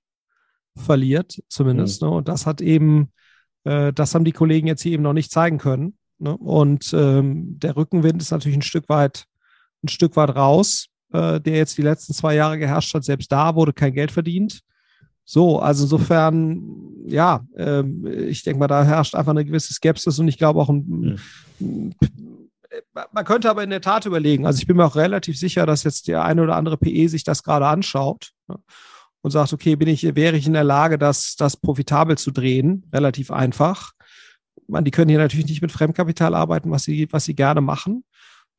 [0.75, 2.03] verliert, zumindest.
[2.03, 2.07] Mhm.
[2.07, 2.13] Ne?
[2.13, 3.11] Und das hat eben,
[3.63, 5.97] äh, das haben die Kollegen jetzt hier eben noch nicht zeigen können.
[6.19, 6.37] Ne?
[6.37, 9.25] Und ähm, der Rückenwind ist natürlich ein Stück weit,
[9.83, 13.03] ein Stück weit raus, äh, der jetzt die letzten zwei Jahre geherrscht hat.
[13.03, 14.61] Selbst da wurde kein Geld verdient.
[15.25, 16.61] So, also insofern,
[17.07, 17.81] ja, äh,
[18.27, 21.17] ich denke mal, da herrscht einfach eine gewisse Skepsis und ich glaube auch ein,
[21.59, 21.95] mhm.
[23.11, 25.83] Man könnte aber in der Tat überlegen, also ich bin mir auch relativ sicher, dass
[25.83, 28.57] jetzt der eine oder andere PE sich das gerade anschaut ne,
[29.21, 32.85] und sagt, okay, bin ich, wäre ich in der Lage, das, das profitabel zu drehen,
[32.93, 33.93] relativ einfach.
[34.67, 38.03] Man, die können hier natürlich nicht mit Fremdkapital arbeiten, was sie, was sie gerne machen.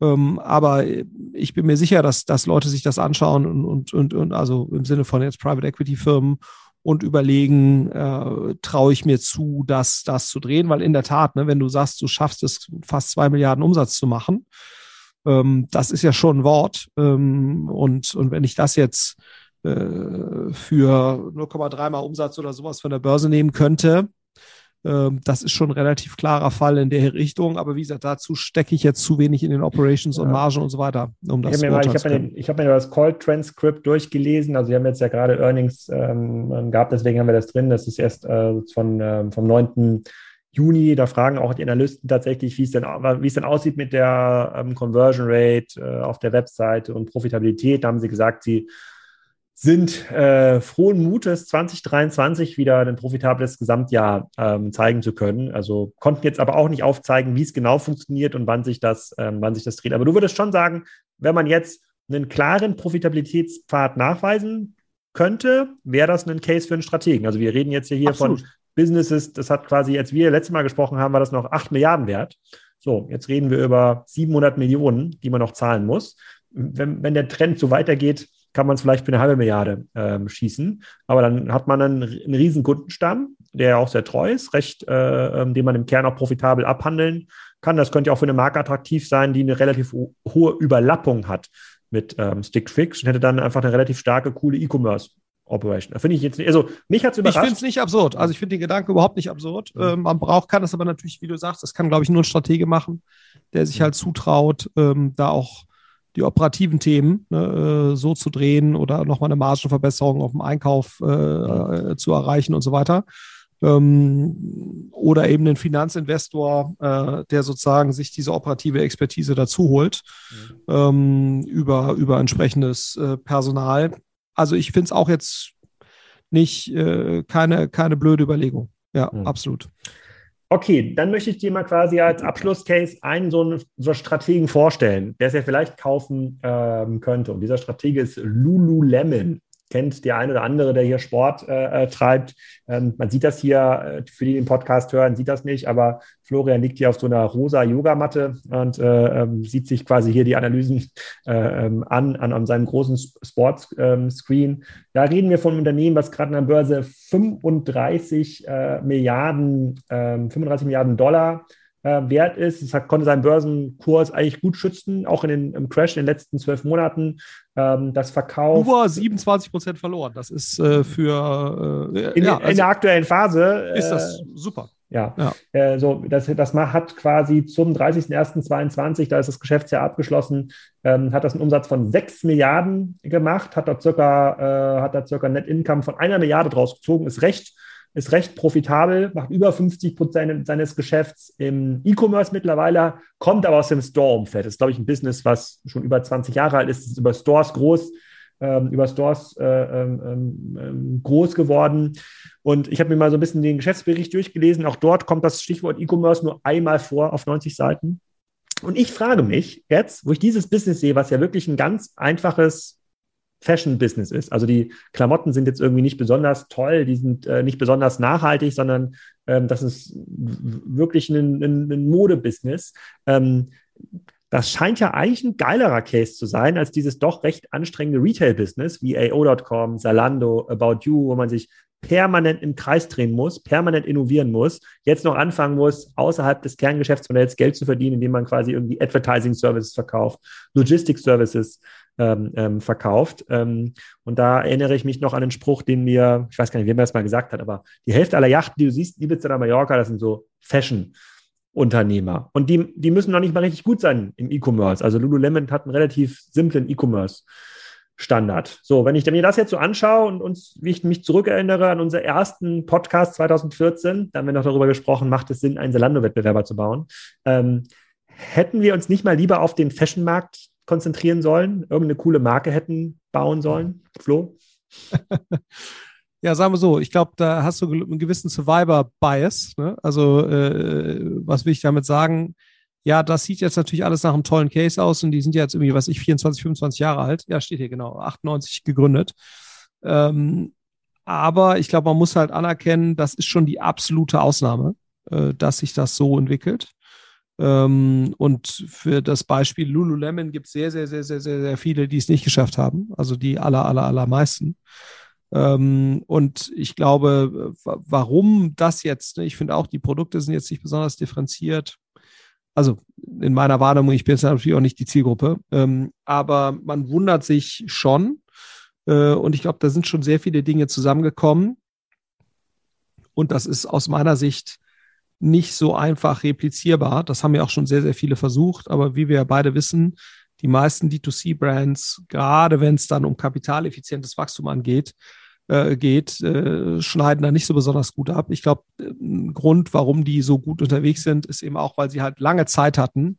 [0.00, 0.84] Ähm, aber
[1.32, 4.68] ich bin mir sicher, dass, dass Leute sich das anschauen und, und, und, und also
[4.72, 6.38] im Sinne von jetzt Private Equity Firmen
[6.82, 11.36] und überlegen, äh, traue ich mir zu, das, das zu drehen, weil in der Tat,
[11.36, 14.46] ne, wenn du sagst, du schaffst es, fast zwei Milliarden Umsatz zu machen,
[15.26, 16.88] ähm, das ist ja schon ein Wort.
[16.96, 19.16] Ähm, und, und wenn ich das jetzt
[19.64, 19.70] äh,
[20.52, 24.08] für 0,3 mal Umsatz oder sowas von der Börse nehmen könnte,
[24.82, 27.58] das ist schon ein relativ klarer Fall in der Richtung.
[27.58, 30.70] Aber wie gesagt, dazu stecke ich jetzt zu wenig in den Operations und Margen und
[30.70, 34.56] so weiter, um das ich habe mir, ich hab mir, hab mir das Call-Transcript durchgelesen.
[34.56, 37.70] Also, wir haben jetzt ja gerade Earnings ähm, gehabt, deswegen haben wir das drin.
[37.70, 40.04] Das ist erst äh, von, äh, vom 9.
[40.52, 40.94] Juni.
[40.94, 44.52] Da fragen auch die Analysten tatsächlich, wie es denn, wie es denn aussieht mit der
[44.56, 47.84] ähm, Conversion Rate äh, auf der Webseite und Profitabilität.
[47.84, 48.68] Da haben sie gesagt, sie
[49.61, 55.50] sind äh, frohen Mutes, 2023 wieder ein profitables Gesamtjahr ähm, zeigen zu können.
[55.50, 59.16] Also konnten jetzt aber auch nicht aufzeigen, wie es genau funktioniert und wann sich das,
[59.18, 59.94] ähm, wann sich das dreht.
[59.94, 60.84] Aber du würdest schon sagen,
[61.18, 64.76] wenn man jetzt einen klaren Profitabilitätspfad nachweisen
[65.12, 67.26] könnte, wäre das ein Case für einen Strategen.
[67.26, 68.40] Also wir reden jetzt hier Absolut.
[68.42, 71.72] von Businesses, das hat quasi, als wir letztes Mal gesprochen haben, war das noch 8
[71.72, 72.36] Milliarden wert.
[72.78, 76.16] So, jetzt reden wir über 700 Millionen, die man noch zahlen muss.
[76.50, 78.28] Wenn, wenn der Trend so weitergeht,
[78.59, 80.82] kann man es vielleicht für eine halbe Milliarde ähm, schießen.
[81.06, 85.42] Aber dann hat man einen, einen riesen Kundenstamm, der auch sehr treu ist, recht, äh,
[85.42, 87.28] ähm, den man im Kern auch profitabel abhandeln
[87.61, 87.76] kann.
[87.76, 91.50] Das könnte ja auch für eine Marke attraktiv sein, die eine relativ hohe Überlappung hat
[91.90, 95.11] mit ähm, Stickfix und hätte dann einfach eine relativ starke, coole E-Commerce
[95.44, 95.96] Operation.
[96.00, 97.36] Finde ich jetzt nicht, also mich hat es überrascht.
[97.36, 98.16] Ich finde es nicht absurd.
[98.16, 99.70] Also ich finde den Gedanken überhaupt nicht absurd.
[99.76, 99.82] Mhm.
[99.82, 102.22] Ähm, man braucht, kann es aber natürlich, wie du sagst, das kann, glaube ich, nur
[102.22, 103.02] ein Stratege machen,
[103.52, 103.84] der sich mhm.
[103.84, 105.67] halt zutraut, ähm, da auch
[106.16, 111.00] die operativen Themen ne, äh, so zu drehen oder nochmal eine Margenverbesserung auf dem Einkauf
[111.02, 113.04] äh, äh, zu erreichen und so weiter.
[113.61, 120.61] Ähm, oder eben den Finanzinvestor, äh, der sozusagen sich diese operative Expertise dazu holt mhm.
[120.68, 123.96] ähm, über, über entsprechendes äh, Personal.
[124.34, 125.54] Also ich finde es auch jetzt
[126.30, 128.70] nicht äh, keine, keine blöde Überlegung.
[128.92, 129.26] Ja, mhm.
[129.26, 129.68] absolut.
[130.51, 135.14] Okay, dann möchte ich dir mal quasi als Abschlusscase einen so einen so Strategen vorstellen,
[135.20, 137.32] der es ja vielleicht kaufen ähm, könnte.
[137.32, 141.86] Und dieser Stratege ist Lululemon kennt der eine oder andere, der hier Sport äh, äh,
[141.88, 142.34] treibt.
[142.66, 146.00] Ähm, man sieht das hier, äh, für die den Podcast hören, sieht das nicht, aber
[146.22, 150.24] Florian liegt hier auf so einer rosa Yogamatte und äh, ähm, sieht sich quasi hier
[150.24, 150.90] die Analysen
[151.26, 154.50] äh, ähm, an, an, an seinem großen Sportscreen.
[154.50, 154.62] Ähm,
[154.92, 160.66] da reden wir von einem Unternehmen, was gerade an der Börse 35 äh, Milliarden, 35
[160.66, 161.46] Milliarden Dollar
[161.89, 162.62] äh, wert ist.
[162.62, 166.07] Es hat, konnte seinen Börsenkurs eigentlich gut schützen, auch in den, im Crash in den
[166.07, 167.18] letzten zwölf Monaten.
[167.57, 168.66] Ähm, das Verkauf.
[168.66, 170.12] Über 27 Prozent verloren.
[170.14, 171.93] Das ist äh, für.
[171.95, 173.72] Äh, in, ja, also in, der aktuellen Phase.
[173.74, 174.70] Ist das äh, super.
[174.91, 175.32] Ja, ja.
[175.53, 180.51] Äh, so, das, das hat quasi zum 30.01.22, da ist das Geschäftsjahr abgeschlossen,
[180.82, 185.07] ähm, hat das einen Umsatz von 6 Milliarden gemacht, hat da circa, äh, hat da
[185.07, 187.55] circa Net Income von einer Milliarde draus gezogen, ist recht
[187.95, 193.68] ist recht profitabel, macht über 50 Prozent seines Geschäfts im E-Commerce mittlerweile, kommt aber aus
[193.68, 194.47] dem Store-Umfeld.
[194.47, 197.14] Das ist, glaube ich, ein Business, was schon über 20 Jahre alt ist, ist über
[197.14, 197.91] Stores groß,
[198.41, 201.99] ähm, über Stores äh, ähm, ähm, ähm, groß geworden.
[202.43, 204.64] Und ich habe mir mal so ein bisschen den Geschäftsbericht durchgelesen.
[204.66, 208.01] Auch dort kommt das Stichwort E-Commerce nur einmal vor auf 90 Seiten.
[208.62, 211.93] Und ich frage mich jetzt, wo ich dieses Business sehe, was ja wirklich ein ganz
[211.97, 212.77] einfaches
[213.41, 214.32] Fashion-Business ist.
[214.32, 218.53] Also die Klamotten sind jetzt irgendwie nicht besonders toll, die sind äh, nicht besonders nachhaltig,
[218.53, 222.74] sondern ähm, das ist wirklich ein, ein, ein Mode-Business.
[223.07, 223.49] Ähm,
[224.30, 228.82] das scheint ja eigentlich ein geilerer Case zu sein als dieses doch recht anstrengende Retail-Business
[228.82, 231.49] wie AO.com, Zalando, About You, wo man sich
[231.80, 237.36] permanent im Kreis drehen muss, permanent innovieren muss, jetzt noch anfangen muss, außerhalb des Kerngeschäftsmodells
[237.36, 240.18] Geld zu verdienen, indem man quasi irgendwie Advertising Services verkauft,
[240.54, 241.60] Logistic Services
[241.98, 243.24] ähm, ähm, verkauft.
[243.28, 243.74] Ähm,
[244.04, 246.66] und da erinnere ich mich noch an den Spruch, den mir, ich weiß gar nicht,
[246.66, 249.28] wer mir das mal gesagt hat, aber die Hälfte aller Yachten, die du siehst, Ibiza
[249.28, 250.92] oder Mallorca, das sind so Fashion.
[251.52, 252.30] Unternehmer.
[252.34, 254.84] Und die, die müssen noch nicht mal richtig gut sein im E-Commerce.
[254.84, 257.24] Also Lululemon hat einen relativ simplen E-Commerce.
[258.01, 258.61] Standard.
[258.62, 261.80] So, wenn ich mir das jetzt so anschaue und uns, wie ich mich zurückerinnere an
[261.80, 266.44] unseren ersten Podcast 2014, da haben wir noch darüber gesprochen, macht es Sinn, einen Zalando-Wettbewerber
[266.44, 266.86] zu bauen.
[267.24, 267.64] Ähm,
[268.07, 273.01] hätten wir uns nicht mal lieber auf den Fashion-Markt konzentrieren sollen, irgendeine coole Marke hätten
[273.11, 273.82] bauen sollen?
[274.01, 274.36] Flo?
[276.20, 279.53] Ja, sagen wir so, ich glaube, da hast du einen gewissen Survivor-Bias.
[279.57, 279.76] Ne?
[279.84, 282.34] Also, äh, was will ich damit sagen?
[282.84, 285.42] Ja, das sieht jetzt natürlich alles nach einem tollen Case aus und die sind ja
[285.42, 287.24] jetzt irgendwie, was ich, 24, 25 Jahre alt.
[287.26, 289.12] Ja, steht hier genau, 98 gegründet.
[289.82, 290.54] Ähm,
[291.04, 294.74] aber ich glaube, man muss halt anerkennen, das ist schon die absolute Ausnahme,
[295.10, 296.72] äh, dass sich das so entwickelt.
[297.38, 301.88] Ähm, und für das Beispiel Lululemon gibt es sehr, sehr, sehr, sehr, sehr, sehr viele,
[301.88, 302.90] die es nicht geschafft haben.
[302.96, 304.56] Also die aller, aller, allermeisten.
[305.30, 310.50] Ähm, und ich glaube, warum das jetzt, ne, ich finde auch, die Produkte sind jetzt
[310.50, 311.76] nicht besonders differenziert.
[312.59, 312.76] Also
[313.20, 317.22] in meiner Wahrnehmung, ich bin jetzt natürlich auch nicht die Zielgruppe, ähm, aber man wundert
[317.22, 318.20] sich schon.
[318.86, 321.56] Äh, und ich glaube, da sind schon sehr viele Dinge zusammengekommen.
[323.14, 324.59] Und das ist aus meiner Sicht
[325.20, 327.04] nicht so einfach replizierbar.
[327.04, 328.68] Das haben ja auch schon sehr, sehr viele versucht.
[328.68, 329.94] Aber wie wir ja beide wissen,
[330.40, 334.96] die meisten D2C-Brands, gerade wenn es dann um kapitaleffizientes Wachstum angeht,
[335.49, 338.26] äh, geht, äh, schneiden da nicht so besonders gut ab.
[338.30, 342.03] Ich glaube, ein Grund, warum die so gut unterwegs sind, ist eben auch, weil sie
[342.03, 343.18] halt lange Zeit hatten,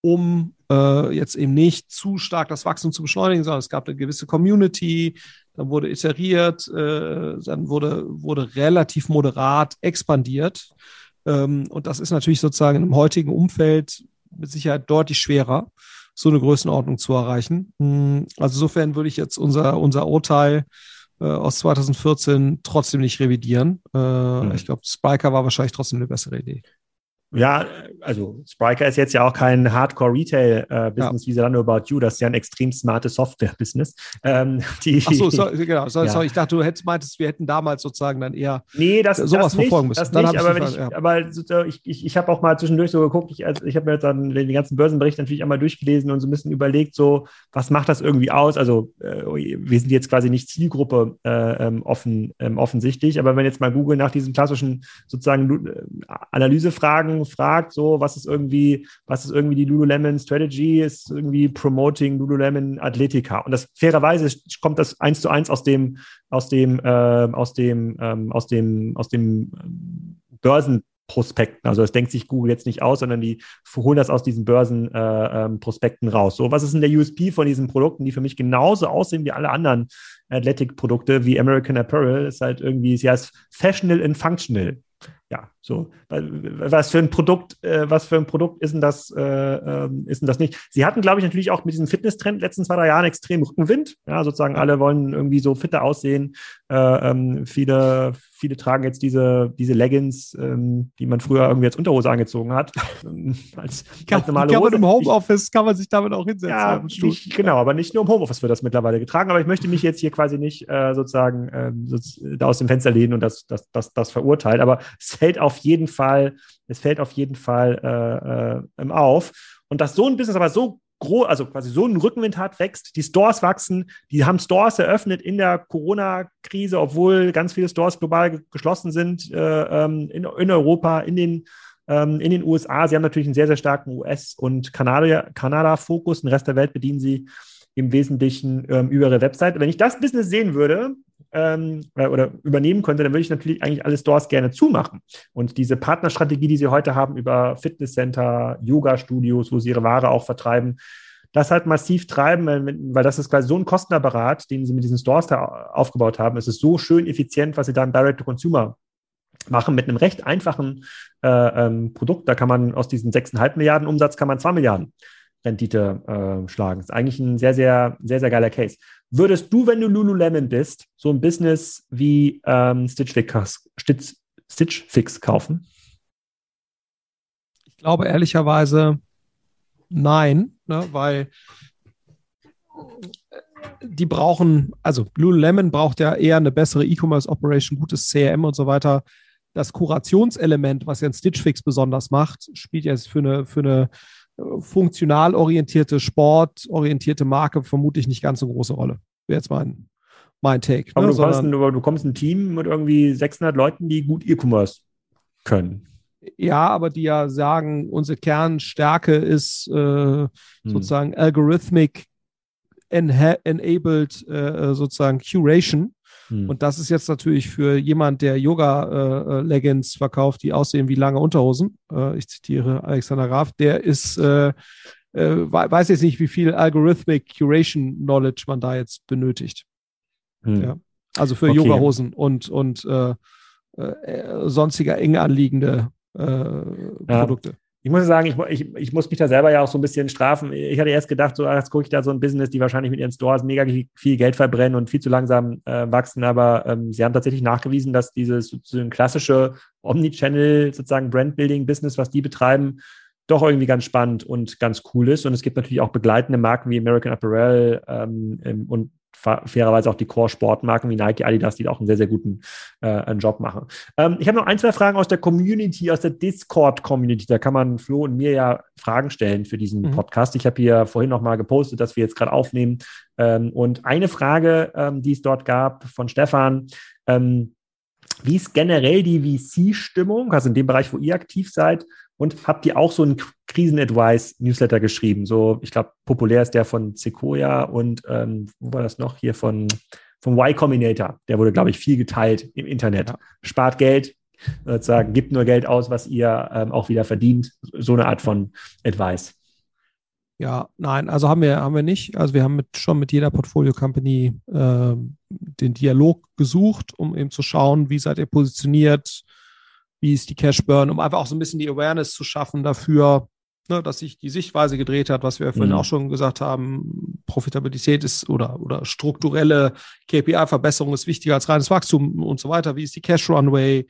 [0.00, 3.96] um äh, jetzt eben nicht zu stark das Wachstum zu beschleunigen, sondern es gab eine
[3.96, 5.18] gewisse Community,
[5.54, 10.70] dann wurde iteriert, äh, dann wurde, wurde relativ moderat expandiert.
[11.26, 15.70] Ähm, und das ist natürlich sozusagen im heutigen Umfeld mit Sicherheit deutlich schwerer
[16.14, 17.74] so eine Größenordnung zu erreichen.
[17.78, 20.64] Hm, also insofern würde ich jetzt unser, unser Urteil äh,
[21.24, 23.82] aus 2014 trotzdem nicht revidieren.
[23.94, 24.52] Äh, mhm.
[24.54, 26.62] Ich glaube, Spiker war wahrscheinlich trotzdem eine bessere Idee.
[27.32, 27.66] Ja,
[28.02, 32.20] also Spriker ist jetzt ja auch kein Hardcore-Retail-Business äh, wie Zalando About You, das ist
[32.20, 33.96] ja ein extrem smartes Software-Business.
[34.22, 34.60] Ähm,
[35.06, 35.88] Ach so, so, genau.
[35.88, 36.10] So, ja.
[36.10, 39.46] sorry, ich dachte, du hättest meintest, wir hätten damals sozusagen dann eher nee, das, sowas
[39.46, 39.98] das verfolgen müssen.
[39.98, 40.88] Das dann nicht, aber, ich, ja.
[40.94, 43.92] aber ich, ich, ich habe auch mal zwischendurch so geguckt, ich, also ich habe mir
[43.92, 47.70] jetzt dann den ganzen Börsenbericht natürlich einmal durchgelesen und so ein bisschen überlegt, so, was
[47.70, 48.56] macht das irgendwie aus?
[48.56, 53.44] Also äh, wir sind jetzt quasi nicht Zielgruppe äh, ähm, offen, ähm, offensichtlich, aber wenn
[53.44, 55.82] jetzt mal Google nach diesen klassischen sozusagen äh,
[57.24, 62.78] Fragt, so, was ist irgendwie, was ist irgendwie die Lululemon Strategy, ist irgendwie Promoting Lululemon
[62.78, 63.40] Athletica.
[63.40, 64.28] Und das fairerweise
[64.60, 65.98] kommt das eins zu eins aus dem,
[66.30, 70.82] aus dem, äh, aus dem, ähm, aus dem, aus dem ähm, Börsen.
[71.62, 73.40] Also das denkt sich Google jetzt nicht aus, sondern die
[73.76, 76.36] holen das aus diesen Börsenprospekten äh, ähm, raus.
[76.36, 79.30] So, was ist denn der USP von diesen Produkten, die für mich genauso aussehen wie
[79.30, 79.86] alle anderen
[80.28, 82.26] Athletic-Produkte wie American Apparel?
[82.26, 84.78] Ist halt irgendwie, sie heißt Fashional and Functional
[85.28, 89.20] ja, so, was für ein Produkt, äh, was für ein Produkt ist denn das, äh,
[89.20, 90.56] äh, ist denn das nicht?
[90.70, 93.96] Sie hatten, glaube ich, natürlich auch mit diesem Fitness-Trend letzten zwei, drei Jahren extrem Rückenwind.
[94.06, 96.36] Ja, sozusagen alle wollen irgendwie so fitter aussehen.
[96.68, 101.74] Äh, ähm, viele, viele tragen jetzt diese, diese Leggings, ähm, die man früher irgendwie als
[101.74, 102.70] Unterhose angezogen hat.
[103.04, 106.56] Ähm, als, kann, als normale kann man im Homeoffice, kann man sich damit auch hinsetzen.
[106.56, 109.30] Ja, nicht, genau, aber nicht nur im Homeoffice wird das mittlerweile getragen.
[109.30, 111.98] Aber ich möchte mich jetzt hier quasi nicht äh, sozusagen ähm, so,
[112.36, 114.60] da aus dem Fenster lehnen und das, das, das, das verurteilen.
[114.60, 116.36] Aber es fällt auf jeden Fall,
[116.68, 119.32] es fällt auf jeden Fall äh, äh, auf.
[119.68, 122.96] Und dass so ein Business aber so groß, also quasi so einen Rückenwind hat, wächst,
[122.96, 128.42] die Stores wachsen, die haben Stores eröffnet in der Corona-Krise, obwohl ganz viele Stores global
[128.50, 131.44] geschlossen sind äh, ähm, in, in Europa, in den
[131.88, 132.88] ähm, in den USA.
[132.88, 135.34] Sie haben natürlich einen sehr, sehr starken US- und Kanada-Fokus.
[135.34, 137.28] Kanada den Rest der Welt bedienen sie
[137.76, 139.60] im Wesentlichen ähm, über ihre Website.
[139.60, 140.96] Wenn ich das Business sehen würde,
[141.32, 145.00] ähm, oder übernehmen könnte, dann würde ich natürlich eigentlich alle Stores gerne zumachen.
[145.32, 150.24] Und diese Partnerstrategie, die sie heute haben über Fitnesscenter, Yoga-Studios, wo sie ihre Ware auch
[150.24, 150.78] vertreiben,
[151.32, 154.96] das halt massiv treiben, weil das ist quasi so ein Kostenapparat, den sie mit diesen
[154.96, 156.38] Stores da aufgebaut haben.
[156.38, 158.76] Es ist so schön effizient, was sie da im Direct-to-Consumer
[159.50, 160.84] machen mit einem recht einfachen
[161.22, 162.28] äh, ähm, Produkt.
[162.28, 164.94] Da kann man aus diesen 6,5 Milliarden Umsatz kann man 2 Milliarden
[165.46, 166.80] Rendite äh, schlagen.
[166.80, 168.76] Ist eigentlich ein sehr, sehr, sehr, sehr geiler Case.
[169.10, 174.14] Würdest du, wenn du Lululemon bist, so ein Business wie ähm, Stitch, Fix, Stitch,
[174.50, 175.66] Stitch Fix kaufen?
[177.64, 178.98] Ich glaube ehrlicherweise
[179.88, 181.30] nein, ne, weil
[183.82, 188.66] die brauchen, also Lululemon braucht ja eher eine bessere E-Commerce Operation, gutes CRM und so
[188.66, 189.02] weiter.
[189.54, 193.90] Das Kurationselement, was ja ein Stitch Fix besonders macht, spielt jetzt für eine, für eine
[194.58, 198.98] funktional orientierte, sportorientierte Marke vermutlich nicht ganz so große Rolle.
[199.26, 199.88] Wäre jetzt mein,
[200.40, 200.92] mein Take.
[200.94, 201.12] Aber ne?
[201.12, 204.80] du, kommst ein, du kommst ein Team mit irgendwie 600 Leuten, die gut E-Commerce
[205.44, 205.86] können.
[206.36, 210.30] Ja, aber die ja sagen, unsere Kernstärke ist äh, hm.
[210.64, 212.04] sozusagen Algorithmic
[212.88, 215.94] enabled äh, sozusagen Curation.
[216.28, 216.48] Hm.
[216.48, 221.18] Und das ist jetzt natürlich für jemand, der Yoga-Leggings äh, verkauft, die aussehen wie lange
[221.18, 221.78] Unterhosen.
[221.92, 224.52] Äh, ich zitiere Alexander Graf, der ist, äh, äh
[225.12, 229.64] weiß jetzt nicht, wie viel Algorithmic Curation Knowledge man da jetzt benötigt.
[230.42, 230.62] Hm.
[230.62, 230.76] Ja.
[231.16, 231.56] Also für okay.
[231.56, 233.14] Yogahosen und, und äh,
[233.76, 236.24] äh, sonstiger eng anliegende äh,
[237.06, 237.50] Produkte.
[237.50, 237.56] Ja.
[237.86, 240.08] Ich muss sagen, ich, ich, ich muss mich da selber ja auch so ein bisschen
[240.08, 240.52] strafen.
[240.52, 242.90] Ich hatte erst gedacht, so, ah, jetzt gucke ich da so ein Business, die wahrscheinlich
[242.90, 243.64] mit ihren Stores mega
[243.94, 246.24] viel Geld verbrennen und viel zu langsam äh, wachsen.
[246.24, 252.10] Aber ähm, sie haben tatsächlich nachgewiesen, dass dieses so ein klassische Omnichannel sozusagen Brandbuilding-Business, was
[252.10, 252.80] die betreiben,
[253.28, 255.24] doch irgendwie ganz spannend und ganz cool ist.
[255.24, 260.06] Und es gibt natürlich auch begleitende Marken wie American Apparel ähm, und fairerweise auch die
[260.06, 262.40] Core-Sportmarken wie Nike, Adidas, die auch einen sehr, sehr guten
[262.82, 263.66] äh, Job machen.
[263.96, 267.26] Ähm, ich habe noch ein, zwei Fragen aus der Community, aus der Discord-Community.
[267.26, 269.90] Da kann man Flo und mir ja Fragen stellen für diesen mhm.
[269.92, 270.36] Podcast.
[270.36, 272.78] Ich habe hier vorhin noch mal gepostet, dass wir jetzt gerade aufnehmen.
[273.18, 276.66] Ähm, und eine Frage, ähm, die es dort gab von Stefan,
[277.06, 277.54] ähm,
[278.22, 281.84] wie ist generell die VC-Stimmung, also in dem Bereich, wo ihr aktiv seid?
[282.18, 285.26] Und habt ihr auch so einen Krisen-Advice-Newsletter geschrieben?
[285.26, 289.16] So, ich glaube, populär ist der von Sequoia und ähm, wo war das noch?
[289.18, 289.68] Hier von
[290.20, 291.20] vom Y Combinator.
[291.28, 293.10] Der wurde, glaube ich, viel geteilt im Internet.
[293.10, 293.18] Ja.
[293.42, 294.14] Spart Geld,
[294.64, 297.52] sozusagen, gibt nur Geld aus, was ihr ähm, auch wieder verdient.
[297.72, 298.52] So eine Art von
[298.84, 299.34] Advice.
[300.38, 302.16] Ja, nein, also haben wir, haben wir nicht.
[302.16, 304.94] Also wir haben mit, schon mit jeder Portfolio-Company äh,
[305.30, 309.22] den Dialog gesucht, um eben zu schauen, wie seid ihr positioniert,
[310.00, 312.62] wie ist die Cash Burn, um einfach auch so ein bisschen die Awareness zu schaffen
[312.62, 313.28] dafür,
[313.68, 315.78] ne, dass sich die Sichtweise gedreht hat, was wir vorhin mhm.
[315.78, 319.72] auch schon gesagt haben, Profitabilität ist oder, oder strukturelle
[320.08, 322.76] KPI-Verbesserung ist wichtiger als reines Wachstum und so weiter.
[322.76, 323.86] Wie ist die Cash Runway?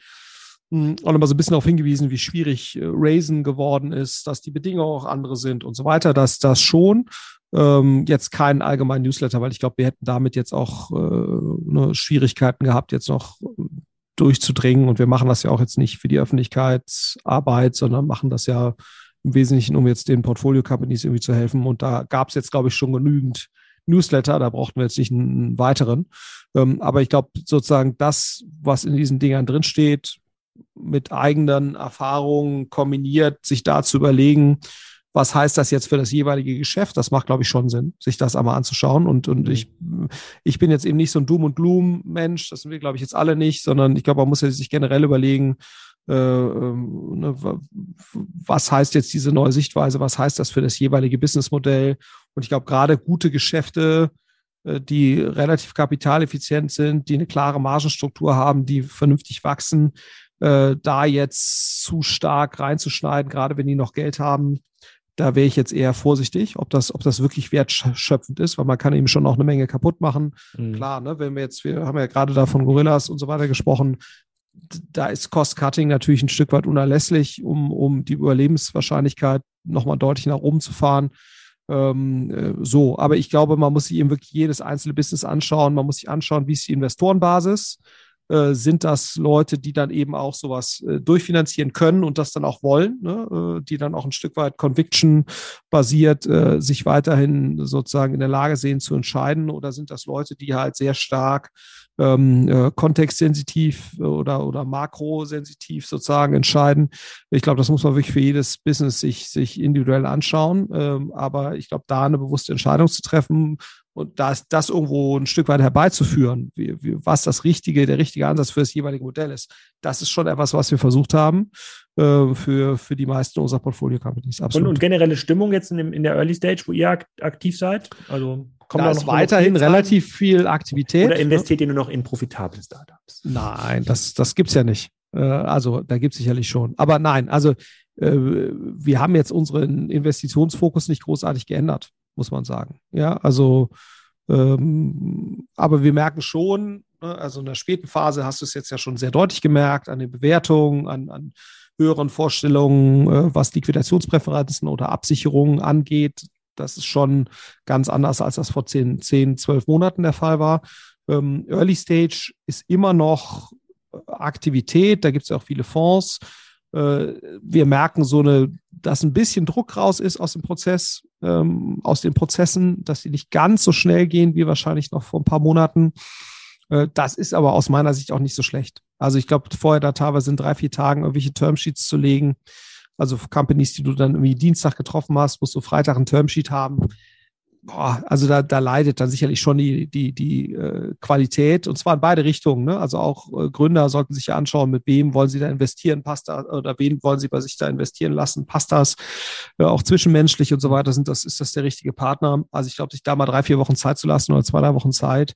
[0.70, 4.40] Hm, und immer so ein bisschen darauf hingewiesen, wie schwierig äh, Raisen geworden ist, dass
[4.40, 6.12] die Bedingungen auch andere sind und so weiter.
[6.12, 7.07] dass das schon.
[7.54, 11.94] Ähm, jetzt keinen allgemeinen Newsletter, weil ich glaube, wir hätten damit jetzt auch äh, ne,
[11.94, 13.38] Schwierigkeiten gehabt, jetzt noch
[14.16, 14.88] durchzudringen.
[14.88, 18.74] Und wir machen das ja auch jetzt nicht für die Öffentlichkeitsarbeit, sondern machen das ja
[19.22, 21.66] im Wesentlichen, um jetzt den Portfolio-Companies irgendwie zu helfen.
[21.66, 23.48] Und da gab es jetzt, glaube ich, schon genügend
[23.86, 26.06] Newsletter, da brauchten wir jetzt nicht einen weiteren.
[26.54, 30.16] Ähm, aber ich glaube, sozusagen das, was in diesen Dingern drinsteht,
[30.74, 34.58] mit eigenen Erfahrungen kombiniert, sich da zu überlegen,
[35.16, 36.94] was heißt das jetzt für das jeweilige Geschäft?
[36.98, 39.06] Das macht, glaube ich, schon Sinn, sich das einmal anzuschauen.
[39.06, 39.50] Und, und mhm.
[39.50, 39.72] ich,
[40.44, 43.00] ich bin jetzt eben nicht so ein Doom- und Gloom-Mensch, das sind wir, glaube ich,
[43.00, 45.56] jetzt alle nicht, sondern ich glaube, man muss ja sich generell überlegen,
[46.06, 47.34] äh, ähm, ne,
[48.46, 51.96] was heißt jetzt diese neue Sichtweise, was heißt das für das jeweilige Businessmodell?
[52.34, 54.10] Und ich glaube, gerade gute Geschäfte,
[54.64, 59.94] äh, die relativ kapitaleffizient sind, die eine klare Margenstruktur haben, die vernünftig wachsen,
[60.40, 64.60] äh, da jetzt zu stark reinzuschneiden, gerade wenn die noch Geld haben,
[65.16, 68.78] da wäre ich jetzt eher vorsichtig, ob das, ob das wirklich wertschöpfend ist, weil man
[68.78, 70.34] kann eben schon noch eine Menge kaputt machen.
[70.56, 70.74] Mhm.
[70.74, 73.48] Klar, ne, wenn wir jetzt, wir haben ja gerade da von Gorillas und so weiter
[73.48, 73.98] gesprochen,
[74.92, 80.38] da ist Cost-Cutting natürlich ein Stück weit unerlässlich, um, um die Überlebenswahrscheinlichkeit nochmal deutlich nach
[80.38, 81.10] oben zu fahren.
[81.68, 85.74] Ähm, äh, so, aber ich glaube, man muss sich eben wirklich jedes einzelne Business anschauen.
[85.74, 87.78] Man muss sich anschauen, wie ist die Investorenbasis
[88.29, 92.45] äh, sind das Leute, die dann eben auch sowas äh, durchfinanzieren können und das dann
[92.45, 93.59] auch wollen, ne?
[93.59, 95.24] äh, die dann auch ein Stück weit Conviction
[95.70, 100.37] basiert äh, sich weiterhin sozusagen in der Lage sehen zu entscheiden oder sind das Leute,
[100.37, 101.51] die halt sehr stark
[101.99, 106.90] ähm, äh, kontextsensitiv oder, oder makrosensitiv sozusagen entscheiden.
[107.30, 110.68] Ich glaube, das muss man wirklich für jedes Business sich, sich individuell anschauen.
[110.72, 113.59] Ähm, aber ich glaube, da eine bewusste Entscheidung zu treffen,
[113.97, 118.26] und das, das irgendwo ein Stück weit herbeizuführen, wie, wie, was das richtige, der richtige
[118.28, 121.51] Ansatz für das jeweilige Modell ist, das ist schon etwas, was wir versucht haben
[121.97, 124.40] äh, für, für die meisten unserer Portfolio-Companies.
[124.40, 127.88] Und, und, generelle Stimmung jetzt in, dem, in der Early Stage, wo ihr aktiv seid?
[128.09, 131.06] Also kommt da, ist weiterhin relativ viel Aktivität.
[131.06, 131.22] Oder ne?
[131.22, 131.66] investiert ne?
[131.66, 133.22] ihr nur noch in profitable Startups?
[133.24, 134.90] Nein, das, das gibt es ja nicht.
[135.14, 136.74] Äh, also da gibt es sicherlich schon.
[136.76, 137.50] Aber nein, also
[137.96, 142.80] äh, wir haben jetzt unseren Investitionsfokus nicht großartig geändert muss man sagen.
[142.90, 143.70] Ja, also,
[144.28, 148.70] ähm, aber wir merken schon, ne, also in der späten Phase hast du es jetzt
[148.70, 151.32] ja schon sehr deutlich gemerkt, an den Bewertungen, an, an
[151.78, 156.26] höheren Vorstellungen, äh, was Liquidationspräferenzen oder Absicherungen angeht.
[156.57, 157.28] Das ist schon
[157.64, 160.62] ganz anders, als das vor 10, 10 12 Monaten der Fall war.
[161.09, 163.52] Ähm, Early Stage ist immer noch
[164.07, 166.18] Aktivität, da gibt es auch viele Fonds.
[166.72, 171.80] Äh, wir merken so eine, dass ein bisschen Druck raus ist aus dem Prozess ähm,
[171.82, 175.24] aus den Prozessen, dass sie nicht ganz so schnell gehen wie wahrscheinlich noch vor ein
[175.24, 175.92] paar Monaten.
[176.68, 178.82] Äh, das ist aber aus meiner Sicht auch nicht so schlecht.
[178.98, 182.36] Also ich glaube, vorher da teilweise in drei, vier Tagen irgendwelche Termsheets zu legen.
[182.97, 186.88] Also Companies, die du dann irgendwie Dienstag getroffen hast, musst du Freitag ein Termsheet haben
[187.66, 191.94] boah, also da, da leidet dann sicherlich schon die, die, die äh, Qualität und zwar
[191.94, 192.64] in beide Richtungen.
[192.64, 192.78] Ne?
[192.78, 196.28] Also auch äh, Gründer sollten sich ja anschauen, mit wem wollen sie da investieren, passt
[196.28, 198.97] das, oder wen wollen sie bei sich da investieren lassen, passt das,
[199.59, 202.44] äh, auch zwischenmenschlich und so weiter, sind das, ist das der richtige Partner?
[202.53, 204.74] Also ich glaube, sich da mal drei, vier Wochen Zeit zu lassen oder zwei, drei
[204.74, 205.34] Wochen Zeit,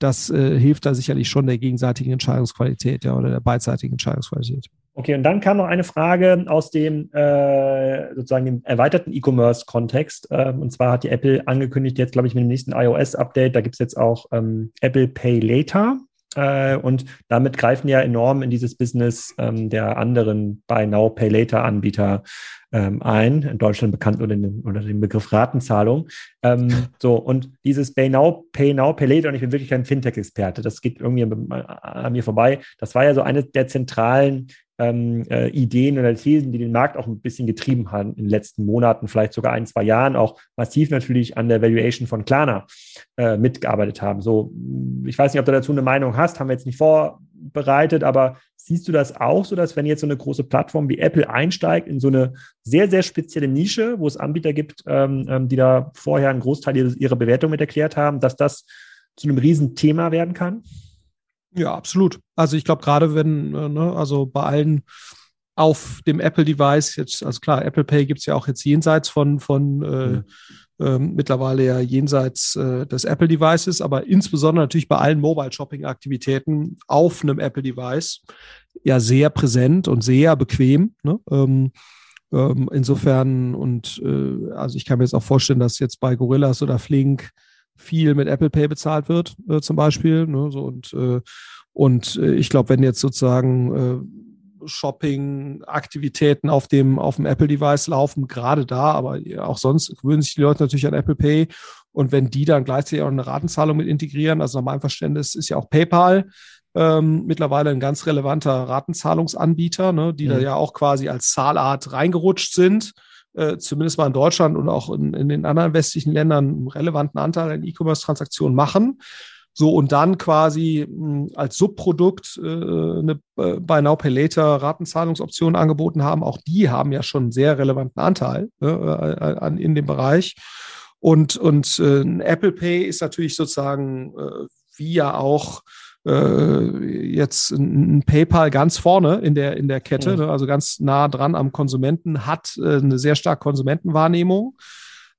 [0.00, 4.66] das äh, hilft da sicherlich schon der gegenseitigen Entscheidungsqualität ja, oder der beidseitigen Entscheidungsqualität.
[4.98, 10.26] Okay, und dann kam noch eine Frage aus dem äh, sozusagen dem erweiterten E-Commerce-Kontext.
[10.32, 13.60] Ähm, und zwar hat die Apple angekündigt, jetzt glaube ich mit dem nächsten iOS-Update, da
[13.60, 16.00] gibt es jetzt auch ähm, Apple Pay Later.
[16.34, 21.28] Äh, und damit greifen ja enorm in dieses Business ähm, der anderen Buy Now, Pay
[21.28, 22.24] Later Anbieter
[22.72, 26.08] ähm, ein, in Deutschland bekannt unter dem, unter dem Begriff Ratenzahlung.
[26.42, 29.84] Ähm, so, und dieses Pay Now, Pay Now, Pay Later, und ich bin wirklich kein
[29.84, 32.58] Fintech-Experte, das geht irgendwie an mir vorbei.
[32.78, 36.96] Das war ja so eine der zentralen ähm, äh, Ideen oder Thesen, die den Markt
[36.96, 40.38] auch ein bisschen getrieben haben in den letzten Monaten, vielleicht sogar ein, zwei Jahren, auch
[40.56, 42.66] massiv natürlich an der Valuation von Klarna
[43.16, 44.22] äh, mitgearbeitet haben.
[44.22, 44.52] So,
[45.04, 48.36] ich weiß nicht, ob du dazu eine Meinung hast, haben wir jetzt nicht vorbereitet, aber
[48.56, 51.88] siehst du das auch so, dass wenn jetzt so eine große Plattform wie Apple einsteigt
[51.88, 55.90] in so eine sehr, sehr spezielle Nische, wo es Anbieter gibt, ähm, ähm die da
[55.94, 58.64] vorher einen Großteil ihrer Bewertung mit erklärt haben, dass das
[59.16, 60.62] zu einem Riesenthema werden kann?
[61.54, 62.18] Ja, absolut.
[62.36, 64.82] Also ich glaube, gerade wenn, äh, ne, also bei allen
[65.56, 69.40] auf dem Apple-Device, jetzt, also klar, Apple Pay gibt es ja auch jetzt jenseits von,
[69.40, 70.24] von äh, mhm.
[70.78, 77.40] äh, mittlerweile ja jenseits äh, des Apple-Devices, aber insbesondere natürlich bei allen Mobile-Shopping-Aktivitäten auf einem
[77.40, 78.22] Apple-Device
[78.84, 80.94] ja sehr präsent und sehr bequem.
[81.02, 81.18] Ne?
[81.28, 81.72] Ähm,
[82.30, 86.62] ähm, insofern und äh, also ich kann mir jetzt auch vorstellen, dass jetzt bei Gorillas
[86.62, 87.30] oder Flink
[87.78, 90.26] viel mit Apple Pay bezahlt wird, äh, zum Beispiel.
[90.26, 91.20] Ne, so und äh,
[91.72, 93.74] und äh, ich glaube, wenn jetzt sozusagen
[94.62, 100.34] äh, Shopping-Aktivitäten auf dem, auf dem Apple-Device laufen, gerade da, aber auch sonst gewöhnen sich
[100.34, 101.46] die Leute natürlich an Apple Pay.
[101.92, 105.48] Und wenn die dann gleichzeitig auch eine Ratenzahlung mit integrieren, also nach meinem Verständnis ist
[105.48, 106.28] ja auch PayPal
[106.74, 110.30] ähm, mittlerweile ein ganz relevanter Ratenzahlungsanbieter, ne, die mhm.
[110.30, 112.92] da ja auch quasi als Zahlart reingerutscht sind
[113.34, 117.20] äh, zumindest mal in Deutschland und auch in, in den anderen westlichen Ländern einen relevanten
[117.20, 119.00] Anteil an E-Commerce-Transaktionen machen.
[119.52, 125.56] So, und dann quasi mh, hm, als Subprodukt äh, eine äh, Now Pay Later Ratenzahlungsoption
[125.56, 126.22] angeboten haben.
[126.22, 130.36] Auch die haben ja schon einen sehr relevanten Anteil äh, an, in dem Bereich.
[131.00, 135.62] Und, und äh, Apple Pay ist natürlich sozusagen äh, wie ja auch
[136.06, 140.18] äh, jetzt ein, PayPal ganz vorne in der, in der Kette, mhm.
[140.18, 144.56] ne, also ganz nah dran am Konsumenten, hat äh, eine sehr starke Konsumentenwahrnehmung.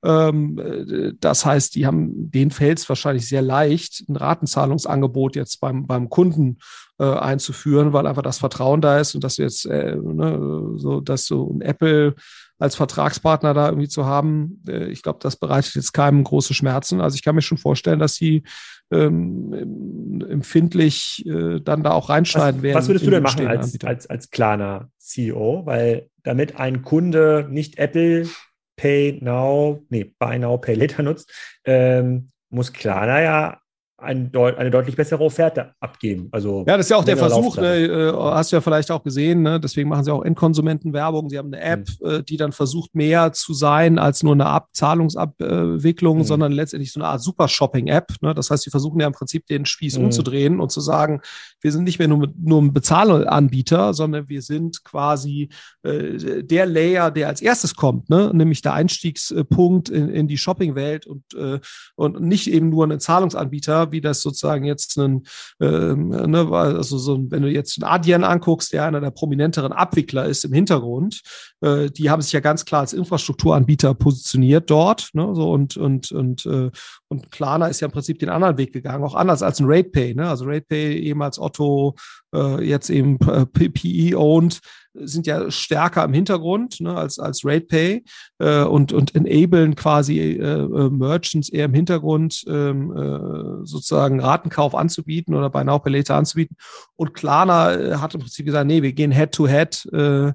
[0.03, 5.59] Ähm, äh, das heißt, die haben, denen fällt es wahrscheinlich sehr leicht, ein Ratenzahlungsangebot jetzt
[5.59, 6.59] beim, beim Kunden
[6.99, 11.25] äh, einzuführen, weil einfach das Vertrauen da ist und dass jetzt, äh, ne, so, dass
[11.25, 12.15] so ein Apple
[12.59, 17.01] als Vertragspartner da irgendwie zu haben, äh, ich glaube, das bereitet jetzt keinem große Schmerzen.
[17.01, 18.43] Also ich kann mir schon vorstellen, dass sie
[18.91, 22.77] ähm, empfindlich äh, dann da auch reinschneiden was, werden.
[22.77, 25.65] Was würdest du denn machen als, als, als kleiner CEO?
[25.65, 28.27] Weil damit ein Kunde nicht Apple
[28.75, 31.31] Pay Now, nee, Buy Now, Pay Later nutzt,
[31.65, 33.59] ähm, muss Klarna ja
[34.01, 36.29] ein deut eine deutlich bessere Offerte abgeben.
[36.31, 39.03] Also ja, das ist ja auch der Versuch, ne, äh, hast du ja vielleicht auch
[39.03, 39.59] gesehen, ne?
[39.59, 41.29] deswegen machen sie auch Endkonsumentenwerbung.
[41.29, 42.09] Sie haben eine App, mhm.
[42.09, 46.23] äh, die dann versucht, mehr zu sein als nur eine Abzahlungsabwicklung, mhm.
[46.23, 48.13] sondern letztendlich so eine Art Super-Shopping-App.
[48.21, 48.33] Ne?
[48.33, 50.05] Das heißt, sie versuchen ja im Prinzip den Spieß mhm.
[50.05, 51.21] umzudrehen und zu sagen,
[51.61, 55.49] wir sind nicht mehr nur, nur ein Bezahlanbieter, sondern wir sind quasi
[55.83, 58.31] äh, der Layer, der als erstes kommt, ne?
[58.33, 61.59] nämlich der Einstiegspunkt in, in die Shopping-Welt und, äh,
[61.95, 65.23] und nicht eben nur ein Zahlungsanbieter, wie das sozusagen jetzt ein,
[65.59, 70.25] ähm, ne, also so, wenn du jetzt einen Adyen anguckst, der einer der prominenteren Abwickler
[70.25, 71.21] ist im Hintergrund,
[71.61, 76.11] äh, die haben sich ja ganz klar als Infrastrukturanbieter positioniert dort, ne, so und und
[76.11, 76.71] und äh,
[77.07, 80.15] und Klarna ist ja im Prinzip den anderen Weg gegangen, auch anders als ein RatePay,
[80.15, 81.95] ne, also RatePay ehemals Otto,
[82.33, 84.59] äh, jetzt eben PE owned,
[85.01, 88.03] sind ja stärker im Hintergrund ne, als, als RatePay
[88.39, 94.75] äh, und, und enablen quasi äh, äh, Merchants eher im Hintergrund ähm, äh, sozusagen Ratenkauf
[94.75, 96.57] anzubieten oder bei Now Pay Later anzubieten.
[96.95, 100.33] Und Klarna äh, hat im Prinzip gesagt, nee, wir gehen Head-to-Head -head, äh,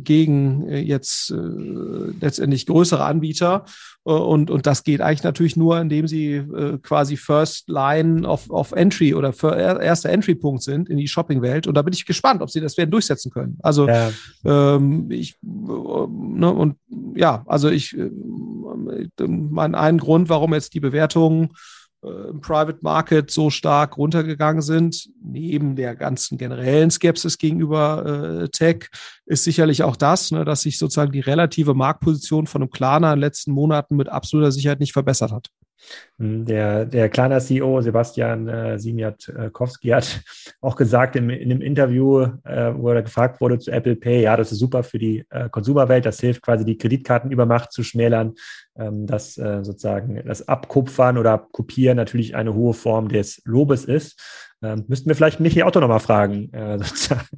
[0.00, 1.36] gegen äh, jetzt äh,
[2.20, 3.64] letztendlich größere Anbieter.
[4.04, 8.50] Äh, und, und das geht eigentlich natürlich nur, indem sie äh, quasi First Line of,
[8.50, 9.32] of Entry oder
[9.80, 11.66] erster Entry-Punkt sind in die Shopping-Welt.
[11.66, 13.58] Und da bin ich gespannt, ob sie das werden durchsetzen können.
[13.62, 14.10] Also ja.
[14.44, 16.76] ähm, ich ne, und
[17.14, 17.96] ja, also ich
[19.26, 25.10] mein einen Grund, warum jetzt die Bewertungen äh, im Private Market so stark runtergegangen sind,
[25.22, 28.88] neben der ganzen generellen Skepsis gegenüber äh, Tech,
[29.26, 33.16] ist sicherlich auch das, ne, dass sich sozusagen die relative Marktposition von einem Klarna in
[33.16, 35.48] den letzten Monaten mit absoluter Sicherheit nicht verbessert hat.
[36.18, 40.20] Hm, der, der kleine CEO Sebastian äh, Simiatkowski hat
[40.60, 44.36] auch gesagt in, in einem Interview, äh, wo er gefragt wurde zu Apple Pay, ja,
[44.36, 48.34] das ist super für die äh, Konsumerwelt, das hilft quasi die Kreditkartenübermacht zu schmälern,
[48.76, 54.20] ähm, dass äh, sozusagen das Abkupfern oder Abkopieren natürlich eine hohe Form des Lobes ist.
[54.60, 56.80] Ähm, müssten wir vielleicht Michi Otto nochmal fragen, äh,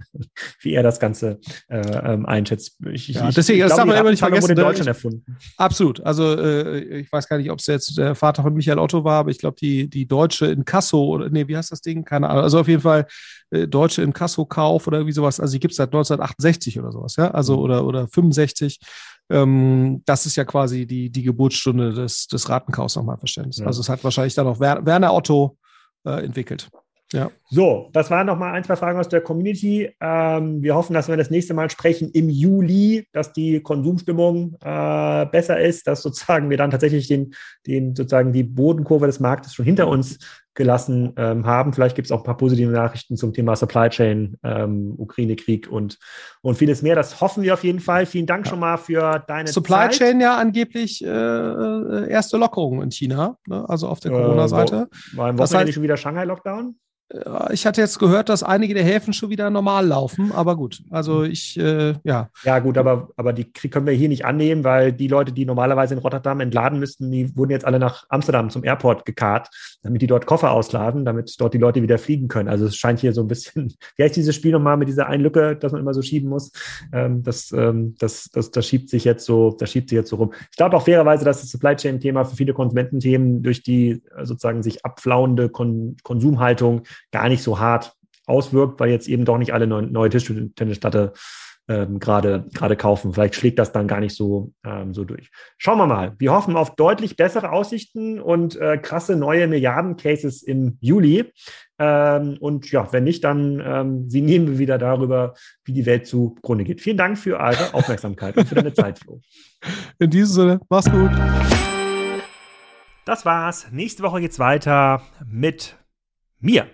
[0.63, 2.79] wie er das Ganze äh, ähm, einschätzt.
[2.91, 4.45] Ich, ja, ich, deswegen, ich das darf man immer nicht vergessen.
[4.45, 5.37] Wurde in Deutschland erfunden.
[5.59, 6.01] Absolut.
[6.01, 9.21] Also äh, ich weiß gar nicht, ob es jetzt der Vater von Michael Otto war,
[9.21, 12.05] aber ich glaube, die, die deutsche Inkasso, oder nee, wie heißt das Ding?
[12.05, 12.45] Keine Ahnung.
[12.45, 13.07] Also auf jeden Fall
[13.51, 15.41] äh, deutsche Inkasso-Kauf oder wie sowas.
[15.41, 17.31] Also die gibt es seit 1968 oder sowas, ja.
[17.33, 17.63] Also mhm.
[17.63, 18.81] oder, oder 65.
[19.31, 23.59] Ähm, das ist ja quasi die, die Geburtsstunde des, des Ratenkaufs nochmal Verständnis.
[23.59, 23.67] Ja.
[23.67, 25.59] Also es hat wahrscheinlich dann auch Werner Otto
[26.05, 26.71] äh, entwickelt.
[27.13, 27.31] Ja.
[27.49, 29.91] So, das waren noch mal ein, zwei Fragen aus der Community.
[30.01, 35.27] Ähm, wir hoffen, dass wir das nächste Mal sprechen im Juli, dass die Konsumstimmung äh,
[35.27, 37.35] besser ist, dass sozusagen wir dann tatsächlich den,
[37.67, 40.19] den sozusagen die Bodenkurve des Marktes schon hinter uns
[40.55, 41.73] gelassen ähm, haben.
[41.73, 45.99] Vielleicht gibt es auch ein paar positive Nachrichten zum Thema Supply Chain, ähm, Ukraine-Krieg und,
[46.43, 46.95] und vieles mehr.
[46.95, 48.07] Das hoffen wir auf jeden Fall.
[48.07, 49.93] Vielen Dank schon mal für deine Supply Zeit.
[49.93, 53.65] Chain ja angeblich äh, äh, erste Lockerung in China, ne?
[53.69, 54.89] also auf der Corona-Seite.
[54.93, 56.77] Äh, war im Wochenende heißt, schon wieder Shanghai-Lockdown?
[57.53, 60.81] Ich hatte jetzt gehört, dass einige der Häfen schon wieder normal laufen, aber gut.
[60.91, 62.31] Also ich, äh, ja.
[62.45, 65.95] Ja, gut, aber, aber die können wir hier nicht annehmen, weil die Leute, die normalerweise
[65.95, 69.49] in Rotterdam entladen müssten, die wurden jetzt alle nach Amsterdam zum Airport gekarrt,
[69.83, 72.49] damit die dort Koffer ausladen, damit dort die Leute wieder fliegen können.
[72.49, 75.25] Also es scheint hier so ein bisschen, wie heißt dieses Spiel nochmal mit dieser einen
[75.25, 76.53] Lücke, dass man immer so schieben muss?
[76.93, 80.17] Ähm, das, ähm, das, das, das schiebt sich jetzt so, das schiebt sich jetzt so
[80.17, 80.33] rum.
[80.51, 84.63] Ich glaube auch fairerweise, dass das Supply Chain-Thema für viele Konsumententhemen durch die äh, sozusagen
[84.63, 87.95] sich abflauende Kon Konsumhaltung gar nicht so hart
[88.27, 91.13] auswirkt, weil jetzt eben doch nicht alle neue, neue Tischtennisplatte
[91.71, 93.13] ähm, gerade gerade kaufen.
[93.13, 95.31] Vielleicht schlägt das dann gar nicht so, ähm, so durch.
[95.57, 96.17] Schauen wir mal.
[96.19, 101.33] Wir hoffen auf deutlich bessere Aussichten und äh, krasse neue Milliarden-Cases im Juli.
[101.79, 105.35] Ähm, und ja, wenn nicht, dann ähm, nehmen wir wieder darüber,
[105.65, 106.81] wie die Welt zugrunde geht.
[106.81, 109.21] Vielen Dank für eure Aufmerksamkeit und für deine Zeit, Flo.
[110.01, 111.11] In diesem Sinne, mach's gut.
[113.05, 113.69] Das war's.
[113.71, 115.77] Nächste Woche geht's weiter mit
[116.41, 116.67] mir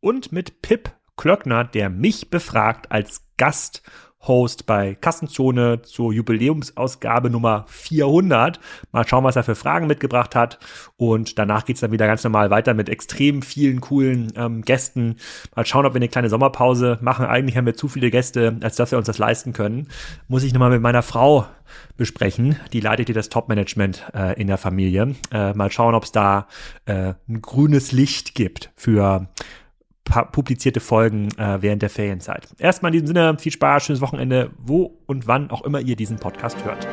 [0.00, 8.58] und mit Pip Klöckner, der mich befragt als Gasthost bei Kassenzone zur Jubiläumsausgabe Nummer 400.
[8.90, 10.58] Mal schauen, was er für Fragen mitgebracht hat.
[10.96, 15.16] Und danach geht's dann wieder ganz normal weiter mit extrem vielen coolen ähm, Gästen.
[15.54, 17.26] Mal schauen, ob wir eine kleine Sommerpause machen.
[17.26, 19.88] Eigentlich haben wir zu viele Gäste, als dass wir uns das leisten können.
[20.26, 21.46] Muss ich nochmal mit meiner Frau
[21.98, 22.56] besprechen.
[22.72, 25.14] Die leitet hier das Top-Management äh, in der Familie.
[25.32, 26.46] Äh, mal schauen, ob es da
[26.86, 29.28] äh, ein grünes Licht gibt für
[30.32, 32.48] publizierte Folgen äh, während der Ferienzeit.
[32.58, 36.18] Erstmal in diesem Sinne, viel Spaß, schönes Wochenende, wo und wann auch immer ihr diesen
[36.18, 36.86] Podcast hört.